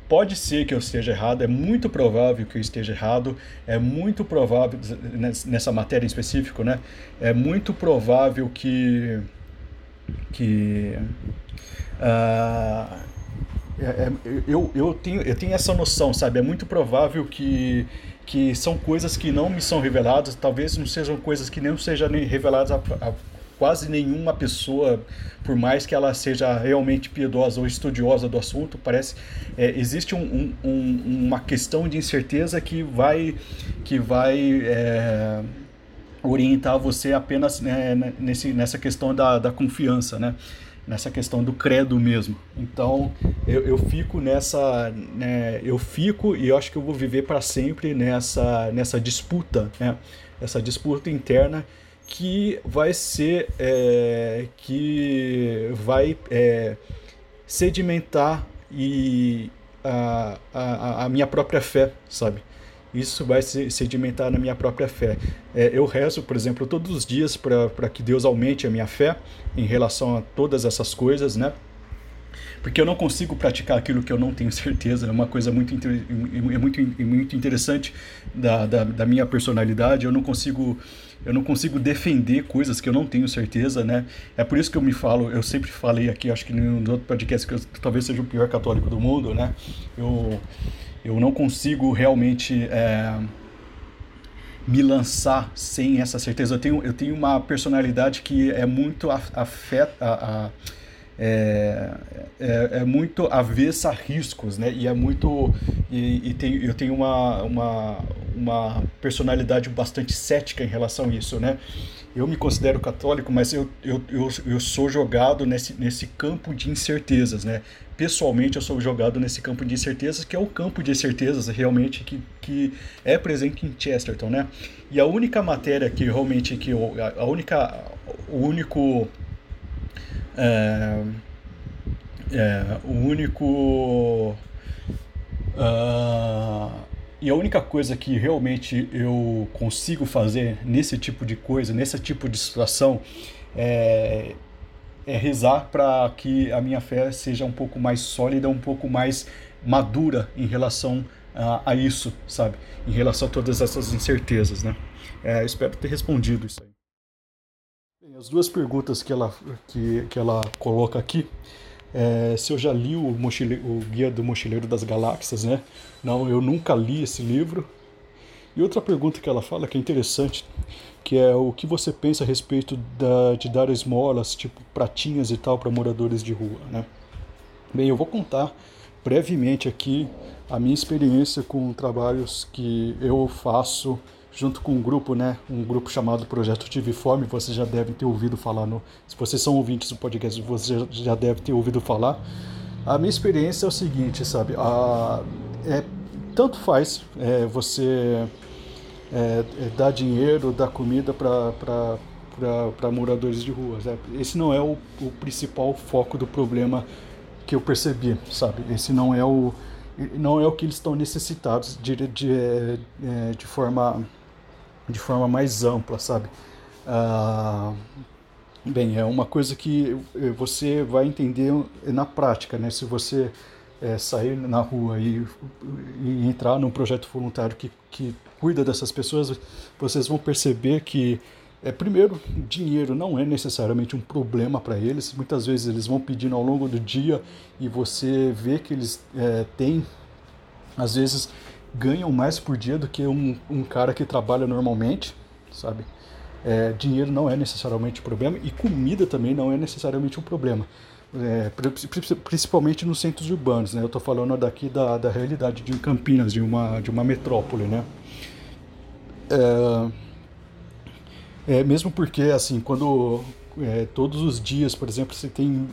Pode 0.08 0.36
ser 0.36 0.64
que 0.66 0.72
eu 0.72 0.78
esteja 0.78 1.12
errado, 1.12 1.42
é 1.42 1.46
muito 1.46 1.88
provável 1.88 2.46
que 2.46 2.56
eu 2.56 2.60
esteja 2.60 2.92
errado, 2.92 3.36
é 3.66 3.78
muito 3.78 4.24
provável, 4.24 4.78
nessa 5.44 5.72
matéria 5.72 6.04
em 6.04 6.06
específico, 6.06 6.62
né? 6.62 6.78
É 7.20 7.32
muito 7.32 7.72
provável 7.72 8.50
que. 8.52 9.20
que 10.32 10.96
Uh, 11.98 12.94
é, 13.78 14.10
eu, 14.46 14.70
eu, 14.74 14.94
tenho, 14.94 15.22
eu 15.22 15.34
tenho 15.34 15.52
essa 15.52 15.74
noção, 15.74 16.12
sabe? 16.14 16.38
É 16.38 16.42
muito 16.42 16.64
provável 16.64 17.24
que, 17.24 17.86
que 18.24 18.54
são 18.54 18.78
coisas 18.78 19.16
que 19.16 19.30
não 19.30 19.50
me 19.50 19.60
são 19.60 19.80
reveladas, 19.80 20.34
talvez 20.34 20.76
não 20.76 20.86
sejam 20.86 21.16
coisas 21.16 21.50
que 21.50 21.60
não 21.60 21.76
sejam 21.76 22.08
reveladas 22.08 22.70
a, 22.70 22.76
a 22.76 23.12
quase 23.58 23.90
nenhuma 23.90 24.34
pessoa, 24.34 25.00
por 25.44 25.56
mais 25.56 25.86
que 25.86 25.94
ela 25.94 26.12
seja 26.14 26.56
realmente 26.58 27.08
piedosa 27.08 27.60
ou 27.60 27.66
estudiosa 27.66 28.28
do 28.28 28.38
assunto, 28.38 28.78
parece 28.78 29.14
é, 29.56 29.70
existe 29.78 30.14
um, 30.14 30.54
um, 30.62 31.02
uma 31.26 31.40
questão 31.40 31.88
de 31.88 31.96
incerteza 31.96 32.60
que 32.60 32.82
vai 32.82 33.34
que 33.84 33.98
vai 33.98 34.60
é, 34.64 35.42
orientar 36.22 36.78
você 36.78 37.12
apenas 37.12 37.60
né, 37.60 38.12
nesse, 38.18 38.52
nessa 38.52 38.78
questão 38.78 39.14
da, 39.14 39.38
da 39.38 39.50
confiança, 39.50 40.18
né? 40.18 40.34
nessa 40.86 41.10
questão 41.10 41.42
do 41.42 41.52
credo 41.52 41.98
mesmo. 41.98 42.36
Então 42.56 43.12
eu, 43.46 43.62
eu 43.66 43.76
fico 43.76 44.20
nessa, 44.20 44.90
né, 44.90 45.60
eu 45.64 45.78
fico 45.78 46.36
e 46.36 46.48
eu 46.48 46.56
acho 46.56 46.70
que 46.70 46.78
eu 46.78 46.82
vou 46.82 46.94
viver 46.94 47.22
para 47.22 47.40
sempre 47.40 47.92
nessa 47.92 48.70
nessa 48.72 49.00
disputa, 49.00 49.70
né, 49.80 49.96
essa 50.40 50.62
disputa 50.62 51.10
interna 51.10 51.66
que 52.06 52.60
vai 52.64 52.94
ser 52.94 53.48
é, 53.58 54.46
que 54.56 55.68
vai 55.72 56.16
é, 56.30 56.76
sedimentar 57.46 58.46
e 58.70 59.50
a, 59.84 60.38
a, 60.52 61.04
a 61.04 61.08
minha 61.08 61.26
própria 61.26 61.60
fé, 61.60 61.92
sabe? 62.08 62.42
isso 62.98 63.24
vai 63.24 63.42
se 63.42 63.70
sedimentar 63.70 64.30
na 64.30 64.38
minha 64.38 64.54
própria 64.54 64.88
fé. 64.88 65.18
É, 65.54 65.70
eu 65.72 65.84
rezo, 65.84 66.22
por 66.22 66.34
exemplo, 66.34 66.66
todos 66.66 66.90
os 66.90 67.04
dias 67.04 67.36
para 67.36 67.88
que 67.88 68.02
Deus 68.02 68.24
aumente 68.24 68.66
a 68.66 68.70
minha 68.70 68.86
fé 68.86 69.16
em 69.56 69.66
relação 69.66 70.16
a 70.16 70.22
todas 70.34 70.64
essas 70.64 70.94
coisas, 70.94 71.36
né? 71.36 71.52
Porque 72.62 72.80
eu 72.80 72.84
não 72.84 72.94
consigo 72.94 73.36
praticar 73.36 73.78
aquilo 73.78 74.02
que 74.02 74.12
eu 74.12 74.18
não 74.18 74.32
tenho 74.32 74.50
certeza. 74.52 75.06
É 75.06 75.10
uma 75.10 75.26
coisa 75.26 75.50
muito, 75.52 75.74
é 75.74 76.58
muito, 76.58 76.80
muito 77.04 77.36
interessante 77.36 77.94
da, 78.34 78.66
da, 78.66 78.84
da 78.84 79.06
minha 79.06 79.26
personalidade. 79.26 80.06
Eu 80.06 80.12
não 80.12 80.22
consigo 80.22 80.78
eu 81.24 81.32
não 81.32 81.42
consigo 81.42 81.80
defender 81.80 82.44
coisas 82.44 82.80
que 82.80 82.88
eu 82.88 82.92
não 82.92 83.04
tenho 83.04 83.26
certeza, 83.26 83.82
né? 83.82 84.04
É 84.36 84.44
por 84.44 84.58
isso 84.58 84.70
que 84.70 84.78
eu 84.78 84.82
me 84.82 84.92
falo, 84.92 85.28
eu 85.28 85.42
sempre 85.42 85.68
falei 85.68 86.08
aqui, 86.08 86.30
acho 86.30 86.46
que 86.46 86.52
no 86.52 86.92
outro 86.92 87.04
podcast 87.04 87.44
que 87.44 87.54
eu 87.54 87.60
talvez 87.82 88.04
seja 88.04 88.22
o 88.22 88.24
pior 88.24 88.48
católico 88.48 88.88
do 88.88 89.00
mundo, 89.00 89.34
né? 89.34 89.52
Eu 89.98 90.38
eu 91.06 91.20
não 91.20 91.30
consigo 91.30 91.92
realmente 91.92 92.64
é, 92.64 93.16
me 94.66 94.82
lançar 94.82 95.52
sem 95.54 96.00
essa 96.00 96.18
certeza. 96.18 96.56
Eu 96.56 96.58
tenho, 96.58 96.82
eu 96.82 96.92
tenho 96.92 97.14
uma 97.14 97.40
personalidade 97.40 98.22
que 98.22 98.50
é 98.50 98.66
muito 98.66 99.08
afeta. 99.10 100.04
A, 100.04 100.46
a, 100.46 100.50
é, 101.18 101.90
é, 102.38 102.68
é, 102.72 102.84
muito 102.84 103.26
avessa 103.26 103.90
a 103.90 103.92
riscos, 103.92 104.58
né? 104.58 104.72
E 104.72 104.86
é 104.86 104.92
muito 104.92 105.54
e, 105.90 106.30
e 106.30 106.34
tem, 106.34 106.62
eu 106.64 106.74
tenho 106.74 106.94
uma, 106.94 107.42
uma, 107.42 107.98
uma 108.34 108.82
personalidade 109.00 109.68
bastante 109.68 110.12
cética 110.12 110.62
em 110.62 110.68
relação 110.68 111.06
a 111.06 111.14
isso, 111.14 111.40
né? 111.40 111.58
Eu 112.14 112.26
me 112.26 112.36
considero 112.36 112.80
católico, 112.80 113.30
mas 113.30 113.52
eu, 113.52 113.68
eu, 113.84 114.02
eu, 114.08 114.28
eu 114.46 114.60
sou 114.60 114.88
jogado 114.88 115.44
nesse, 115.44 115.74
nesse 115.74 116.06
campo 116.06 116.54
de 116.54 116.70
incertezas, 116.70 117.44
né? 117.44 117.60
pessoalmente 117.96 118.56
eu 118.56 118.62
sou 118.62 118.80
jogado 118.80 119.18
nesse 119.18 119.40
campo 119.40 119.64
de 119.64 119.74
incertezas, 119.74 120.24
que 120.24 120.36
é 120.36 120.38
o 120.38 120.46
campo 120.46 120.82
de 120.82 120.90
incertezas 120.90 121.48
realmente 121.48 122.04
que, 122.04 122.20
que 122.40 122.72
é 123.04 123.16
presente 123.16 123.64
em 123.64 123.74
Chesterton, 123.78 124.28
né? 124.28 124.46
E 124.90 125.00
a 125.00 125.06
única 125.06 125.42
matéria 125.42 125.88
que 125.88 126.04
realmente 126.04 126.56
que 126.56 126.70
eu, 126.70 126.94
a 127.16 127.24
única 127.24 127.84
o 128.28 128.36
único 128.36 129.08
é, 130.36 131.02
é, 132.32 132.78
o 132.84 132.92
único 132.92 134.36
uh, 135.56 136.70
e 137.20 137.30
a 137.30 137.34
única 137.34 137.60
coisa 137.60 137.96
que 137.96 138.16
realmente 138.18 138.88
eu 138.92 139.48
consigo 139.54 140.04
fazer 140.04 140.58
nesse 140.64 140.98
tipo 140.98 141.24
de 141.24 141.34
coisa, 141.34 141.72
nesse 141.72 141.98
tipo 141.98 142.28
de 142.28 142.36
situação, 142.38 143.00
é, 143.56 144.34
é 145.06 145.16
rezar 145.16 145.68
para 145.72 146.12
que 146.16 146.52
a 146.52 146.60
minha 146.60 146.80
fé 146.80 147.10
seja 147.10 147.44
um 147.44 147.52
pouco 147.52 147.78
mais 147.78 148.00
sólida, 148.00 148.48
um 148.48 148.58
pouco 148.58 148.88
mais 148.88 149.26
madura 149.64 150.28
em 150.36 150.46
relação 150.46 151.04
a, 151.34 151.62
a 151.70 151.74
isso, 151.74 152.12
sabe? 152.26 152.56
Em 152.86 152.92
relação 152.92 153.28
a 153.28 153.30
todas 153.30 153.60
essas 153.60 153.92
incertezas, 153.94 154.62
né? 154.62 154.76
É, 155.24 155.44
espero 155.44 155.76
ter 155.76 155.88
respondido 155.88 156.46
isso 156.46 156.60
aí. 156.62 156.65
Bem, 158.06 158.16
as 158.16 158.28
duas 158.28 158.48
perguntas 158.48 159.02
que 159.02 159.12
ela, 159.12 159.34
que, 159.66 160.06
que 160.08 160.16
ela 160.16 160.40
coloca 160.60 160.96
aqui 160.96 161.26
é, 161.92 162.36
se 162.36 162.52
eu 162.52 162.58
já 162.58 162.72
li 162.72 162.94
o, 162.94 163.08
o 163.08 163.80
Guia 163.90 164.10
do 164.12 164.22
Mochileiro 164.22 164.66
das 164.66 164.84
Galáxias, 164.84 165.42
né? 165.42 165.60
Não, 166.04 166.28
eu 166.28 166.40
nunca 166.40 166.72
li 166.74 167.02
esse 167.02 167.20
livro. 167.20 167.66
E 168.54 168.62
outra 168.62 168.80
pergunta 168.80 169.20
que 169.20 169.28
ela 169.28 169.42
fala 169.42 169.66
que 169.66 169.76
é 169.76 169.80
interessante, 169.80 170.44
que 171.02 171.16
é 171.16 171.34
o 171.34 171.52
que 171.52 171.66
você 171.66 171.92
pensa 171.92 172.22
a 172.22 172.26
respeito 172.26 172.76
da, 172.96 173.34
de 173.34 173.48
dar 173.48 173.70
esmolas, 173.70 174.36
tipo 174.36 174.60
pratinhas 174.72 175.32
e 175.32 175.36
tal, 175.36 175.58
para 175.58 175.70
moradores 175.70 176.22
de 176.22 176.32
rua, 176.32 176.60
né? 176.70 176.86
Bem, 177.74 177.88
eu 177.88 177.96
vou 177.96 178.06
contar 178.06 178.54
brevemente 179.04 179.68
aqui 179.68 180.06
a 180.48 180.60
minha 180.60 180.74
experiência 180.74 181.42
com 181.42 181.72
trabalhos 181.72 182.46
que 182.52 182.96
eu 183.00 183.26
faço 183.26 183.98
junto 184.36 184.60
com 184.60 184.72
um 184.72 184.82
grupo, 184.82 185.14
né, 185.14 185.38
um 185.50 185.64
grupo 185.64 185.90
chamado 185.90 186.26
Projeto 186.26 186.68
Tive 186.68 186.92
Fome, 186.92 187.26
vocês 187.26 187.56
já 187.56 187.64
devem 187.64 187.94
ter 187.94 188.04
ouvido 188.04 188.36
falar 188.36 188.66
no, 188.66 188.82
se 189.08 189.16
vocês 189.16 189.40
são 189.40 189.56
ouvintes 189.56 189.88
do 189.88 189.96
podcast, 189.96 190.40
vocês 190.42 190.86
já 190.90 191.14
devem 191.14 191.42
ter 191.42 191.54
ouvido 191.54 191.80
falar. 191.80 192.20
A 192.84 192.98
minha 192.98 193.08
experiência 193.08 193.64
é 193.64 193.68
o 193.68 193.72
seguinte, 193.72 194.24
sabe, 194.26 194.54
a, 194.56 195.22
é 195.64 195.82
tanto 196.34 196.58
faz 196.58 197.02
é, 197.18 197.46
você 197.46 198.28
é, 199.10 199.42
é, 199.58 199.70
dar 199.74 199.90
dinheiro, 199.90 200.52
dar 200.52 200.68
comida 200.68 201.14
para 201.14 201.98
moradores 202.92 203.42
de 203.42 203.50
ruas. 203.50 203.86
Né? 203.86 203.96
Esse 204.20 204.36
não 204.36 204.52
é 204.52 204.60
o, 204.60 204.76
o, 205.00 205.10
principal 205.18 205.72
foco 205.72 206.18
do 206.18 206.26
problema 206.26 206.84
que 207.46 207.54
eu 207.54 207.60
percebi, 207.60 208.18
sabe? 208.30 208.62
Esse 208.70 208.92
não 208.92 209.14
é 209.14 209.24
o 209.24 209.54
não 210.12 210.38
é 210.38 210.46
o 210.46 210.52
que 210.52 210.66
eles 210.66 210.74
estão 210.74 210.94
necessitados 210.94 211.78
de, 211.82 211.96
de, 211.96 212.06
de, 212.08 212.30
é, 212.30 212.78
é, 213.02 213.30
de 213.30 213.46
forma 213.46 214.04
de 214.88 214.98
forma 214.98 215.26
mais 215.28 215.64
ampla, 215.64 215.98
sabe? 215.98 216.28
Ah, 216.86 217.72
bem, 218.64 218.96
é 218.96 219.04
uma 219.04 219.26
coisa 219.26 219.54
que 219.56 219.96
você 220.36 220.82
vai 220.82 221.06
entender 221.06 221.52
na 221.84 222.04
prática, 222.04 222.58
né? 222.58 222.70
Se 222.70 222.84
você 222.84 223.30
é, 223.80 223.98
sair 223.98 224.36
na 224.36 224.60
rua 224.60 224.98
e, 224.98 225.26
e, 226.02 226.26
entrar 226.26 226.58
num 226.58 226.70
projeto 226.70 227.08
voluntário 227.12 227.56
que, 227.56 227.70
que 227.90 228.14
cuida 228.40 228.64
dessas 228.64 228.90
pessoas, 228.90 229.38
vocês 229.78 230.08
vão 230.08 230.18
perceber 230.18 230.80
que, 230.82 231.20
é, 231.62 231.72
primeiro, 231.72 232.20
dinheiro 232.48 232.94
não 232.94 233.18
é 233.18 233.24
necessariamente 233.24 233.96
um 233.96 234.00
problema 234.00 234.60
para 234.60 234.78
eles. 234.78 235.12
Muitas 235.12 235.46
vezes 235.46 235.66
eles 235.66 235.86
vão 235.86 236.00
pedindo 236.00 236.34
ao 236.36 236.42
longo 236.42 236.68
do 236.68 236.78
dia 236.78 237.22
e 237.60 237.68
você 237.68 238.32
vê 238.32 238.58
que 238.58 238.72
eles 238.72 239.00
é, 239.16 239.44
têm, 239.56 239.84
às 240.76 240.94
vezes, 240.94 241.28
ganham 241.78 242.10
mais 242.12 242.38
por 242.38 242.56
dia 242.56 242.78
do 242.78 242.88
que 242.88 243.06
um, 243.06 243.36
um 243.50 243.62
cara 243.62 243.94
que 243.94 244.04
trabalha 244.04 244.46
normalmente, 244.46 245.14
sabe? 245.52 245.84
É, 246.44 246.72
dinheiro 246.72 247.10
não 247.10 247.28
é 247.28 247.36
necessariamente 247.36 248.00
um 248.00 248.04
problema 248.04 248.38
e 248.42 248.50
comida 248.50 249.06
também 249.06 249.34
não 249.34 249.50
é 249.50 249.56
necessariamente 249.56 250.20
um 250.20 250.22
problema 250.22 250.66
é, 251.14 251.50
principalmente 252.24 252.84
nos 252.84 253.00
centros 253.00 253.30
urbanos, 253.30 253.74
né? 253.74 253.82
Eu 253.82 253.86
estou 253.86 254.00
falando 254.00 254.36
daqui 254.36 254.68
da, 254.68 254.98
da 254.98 255.10
realidade 255.10 255.62
de 255.62 255.72
Campinas, 255.78 256.32
de 256.32 256.40
uma, 256.40 256.80
de 256.80 256.90
uma 256.90 257.04
metrópole, 257.04 257.64
né? 257.64 257.84
É, 259.30 259.90
é 261.60 261.64
mesmo 261.64 261.90
porque, 261.90 262.22
assim, 262.22 262.60
quando 262.60 263.22
é, 263.60 263.86
todos 263.94 264.20
os 264.20 264.40
dias, 264.40 264.74
por 264.74 264.88
exemplo, 264.88 265.14
você 265.14 265.28
tem 265.28 265.68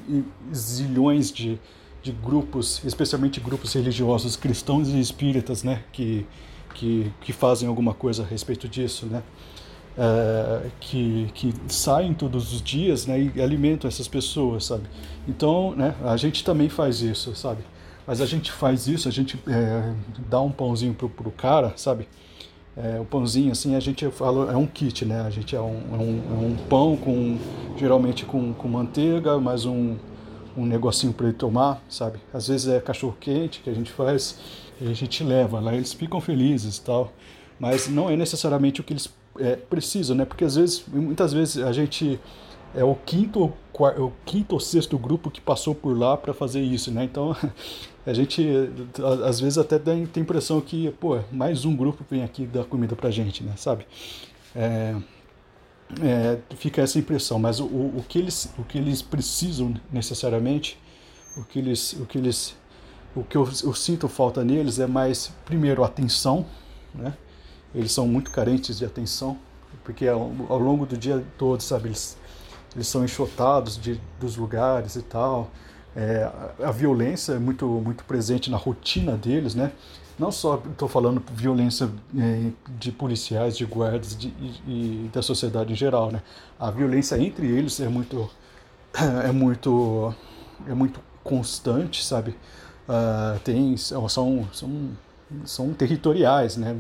zilhões 0.54 1.32
de, 1.32 1.60
de 2.04 2.12
grupos, 2.12 2.82
especialmente 2.86 3.40
grupos 3.40 3.74
religiosos 3.74 4.36
cristãos 4.36 4.90
e 4.90 5.00
espíritas, 5.00 5.64
né? 5.64 5.84
Que, 5.92 6.28
que, 6.76 7.12
que 7.22 7.34
fazem 7.34 7.68
alguma 7.68 7.94
coisa 7.94 8.24
a 8.24 8.26
respeito 8.26 8.68
disso, 8.68 9.08
né? 9.08 9.24
é, 9.98 10.70
que, 10.80 11.30
que 11.34 11.54
saem 11.68 12.14
todos 12.14 12.54
os 12.54 12.62
dias 12.62 13.06
né, 13.06 13.32
e 13.36 13.42
alimentam 13.42 13.88
essas 13.88 14.08
pessoas, 14.08 14.66
sabe? 14.66 14.84
Então, 15.28 15.74
né, 15.76 15.96
a 16.04 16.18
gente 16.18 16.44
também 16.44 16.70
faz 16.70 17.02
isso, 17.02 17.36
sabe? 17.36 17.64
Mas 18.06 18.20
a 18.20 18.26
gente 18.26 18.52
faz 18.52 18.88
isso, 18.88 19.08
a 19.08 19.12
gente 19.12 19.40
é, 19.48 19.94
dá 20.30 20.42
um 20.42 20.52
pãozinho 20.52 20.94
pro, 20.94 21.08
pro 21.08 21.32
cara, 21.32 21.74
sabe? 21.78 22.08
É, 22.76 23.00
o 23.00 23.06
pãozinho, 23.06 23.52
assim, 23.52 23.76
a 23.76 23.80
gente 23.80 24.10
fala, 24.10 24.52
é 24.52 24.58
um 24.58 24.66
kit, 24.66 25.06
né? 25.06 25.22
A 25.22 25.30
gente 25.30 25.56
é 25.56 25.62
um, 25.62 25.82
é 25.92 25.98
um, 25.98 26.22
é 26.32 26.46
um 26.46 26.56
pão 26.68 26.98
com, 26.98 27.38
geralmente 27.78 28.26
com, 28.26 28.52
com 28.52 28.68
manteiga, 28.68 29.38
mais 29.40 29.66
um, 29.66 29.96
um 30.58 30.66
negocinho 30.66 31.14
para 31.14 31.28
ele 31.28 31.36
tomar, 31.36 31.84
sabe? 31.90 32.20
Às 32.34 32.48
vezes 32.48 32.68
é 32.68 32.80
cachorro 32.80 33.16
quente 33.20 33.62
que 33.62 33.70
a 33.70 33.74
gente 33.74 33.92
faz 33.92 34.38
e 34.80 34.88
a 34.90 34.94
gente 34.94 35.24
leva 35.24 35.60
lá, 35.60 35.74
eles 35.74 35.94
ficam 35.94 36.20
felizes 36.20 36.78
e 36.78 36.82
tal, 36.82 37.12
mas 37.60 37.88
não 37.88 38.10
é 38.10 38.16
necessariamente 38.16 38.82
o 38.82 38.84
que 38.84 38.94
eles 38.94 39.14
é, 39.40 39.56
precisam, 39.56 40.16
né? 40.16 40.26
Porque 40.26 40.44
às 40.44 40.56
vezes, 40.56 40.84
muitas 40.88 41.34
vezes 41.34 41.64
a 41.64 41.72
gente 41.72 42.20
é 42.76 42.84
o 42.84 42.96
quinto, 42.96 43.54
o 43.74 44.12
quinto 44.26 44.56
ou 44.56 44.60
sexto 44.60 44.98
grupo 44.98 45.30
que 45.30 45.40
passou 45.40 45.76
por 45.76 45.98
lá 45.98 46.18
para 46.18 46.34
fazer 46.34 46.62
isso, 46.62 46.92
né? 46.92 47.04
Então 47.04 47.36
a 48.06 48.14
gente 48.14 48.48
às 49.26 49.40
vezes 49.40 49.58
até 49.58 49.78
tem 49.78 50.08
a 50.16 50.20
impressão 50.20 50.60
que, 50.60 50.90
pô, 51.00 51.20
mais 51.32 51.66
um 51.66 51.76
grupo 51.76 52.04
vem 52.10 52.24
aqui 52.24 52.46
dar 52.46 52.66
comida 52.66 52.96
pra 52.96 53.12
gente, 53.12 53.44
né? 53.44 53.54
Sabe? 53.56 53.86
É, 54.56 54.96
é, 56.02 56.40
fica 56.56 56.82
essa 56.82 56.98
impressão, 56.98 57.40
mas 57.40 57.60
o, 57.60 57.66
o, 57.66 58.06
que 58.08 58.20
eles, 58.20 58.50
o 58.58 58.64
que 58.64 58.78
eles 58.78 59.02
precisam 59.02 59.74
necessariamente, 59.92 60.80
o 61.38 61.44
que 61.44 61.60
eles, 61.60 61.94
o 61.94 62.06
que 62.06 62.18
eles, 62.18 62.56
o 63.16 63.24
que 63.24 63.38
eu, 63.38 63.48
eu 63.64 63.74
sinto 63.74 64.08
falta 64.08 64.44
neles 64.44 64.80
é 64.80 64.88
mais, 64.88 65.32
primeiro, 65.46 65.84
atenção, 65.84 66.46
né? 66.94 67.14
Eles 67.74 67.92
são 67.92 68.08
muito 68.08 68.30
carentes 68.32 68.78
de 68.78 68.86
atenção, 68.86 69.38
porque 69.84 70.08
ao, 70.08 70.32
ao 70.48 70.60
longo 70.60 70.86
do 70.86 70.96
dia 70.96 71.24
todo, 71.38 71.62
sabe, 71.62 71.90
eles, 71.90 72.18
eles 72.76 72.88
são 72.88 73.04
enxotados 73.04 73.78
de, 73.78 74.00
dos 74.20 74.38
lugares 74.38 74.96
e 74.96 75.02
tal. 75.02 75.50
É, 75.96 76.30
a 76.64 76.72
violência 76.72 77.34
é 77.34 77.40
muito, 77.40 77.68
muito 77.68 78.04
presente 78.04 78.50
na 78.50 78.58
rotina 78.58 79.16
deles, 79.16 79.56
né? 79.56 79.72
Não 80.18 80.32
só 80.32 80.62
estou 80.72 80.88
falando 80.88 81.22
violência 81.34 81.90
é, 82.18 82.52
de 82.80 82.92
policiais, 82.92 83.58
de 83.58 83.66
guardas 83.66 84.16
de, 84.16 84.28
e, 84.28 85.06
e, 85.06 85.10
da 85.12 85.22
sociedade 85.22 85.74
em 85.74 85.76
geral, 85.76 86.12
né? 86.12 86.22
A 86.60 86.70
violência 86.70 87.18
entre 87.20 87.48
eles 87.48 87.80
é 87.80 87.88
muito 87.88 88.30
é 89.24 89.32
muito 89.32 90.14
é 90.68 90.74
muito 90.74 91.00
constante, 91.24 92.04
sabe? 92.04 92.36
Uh, 92.88 93.40
tem 93.44 93.76
são 93.78 94.08
são 94.08 94.90
são 95.46 95.74
territoriais, 95.74 96.58
né? 96.58 96.76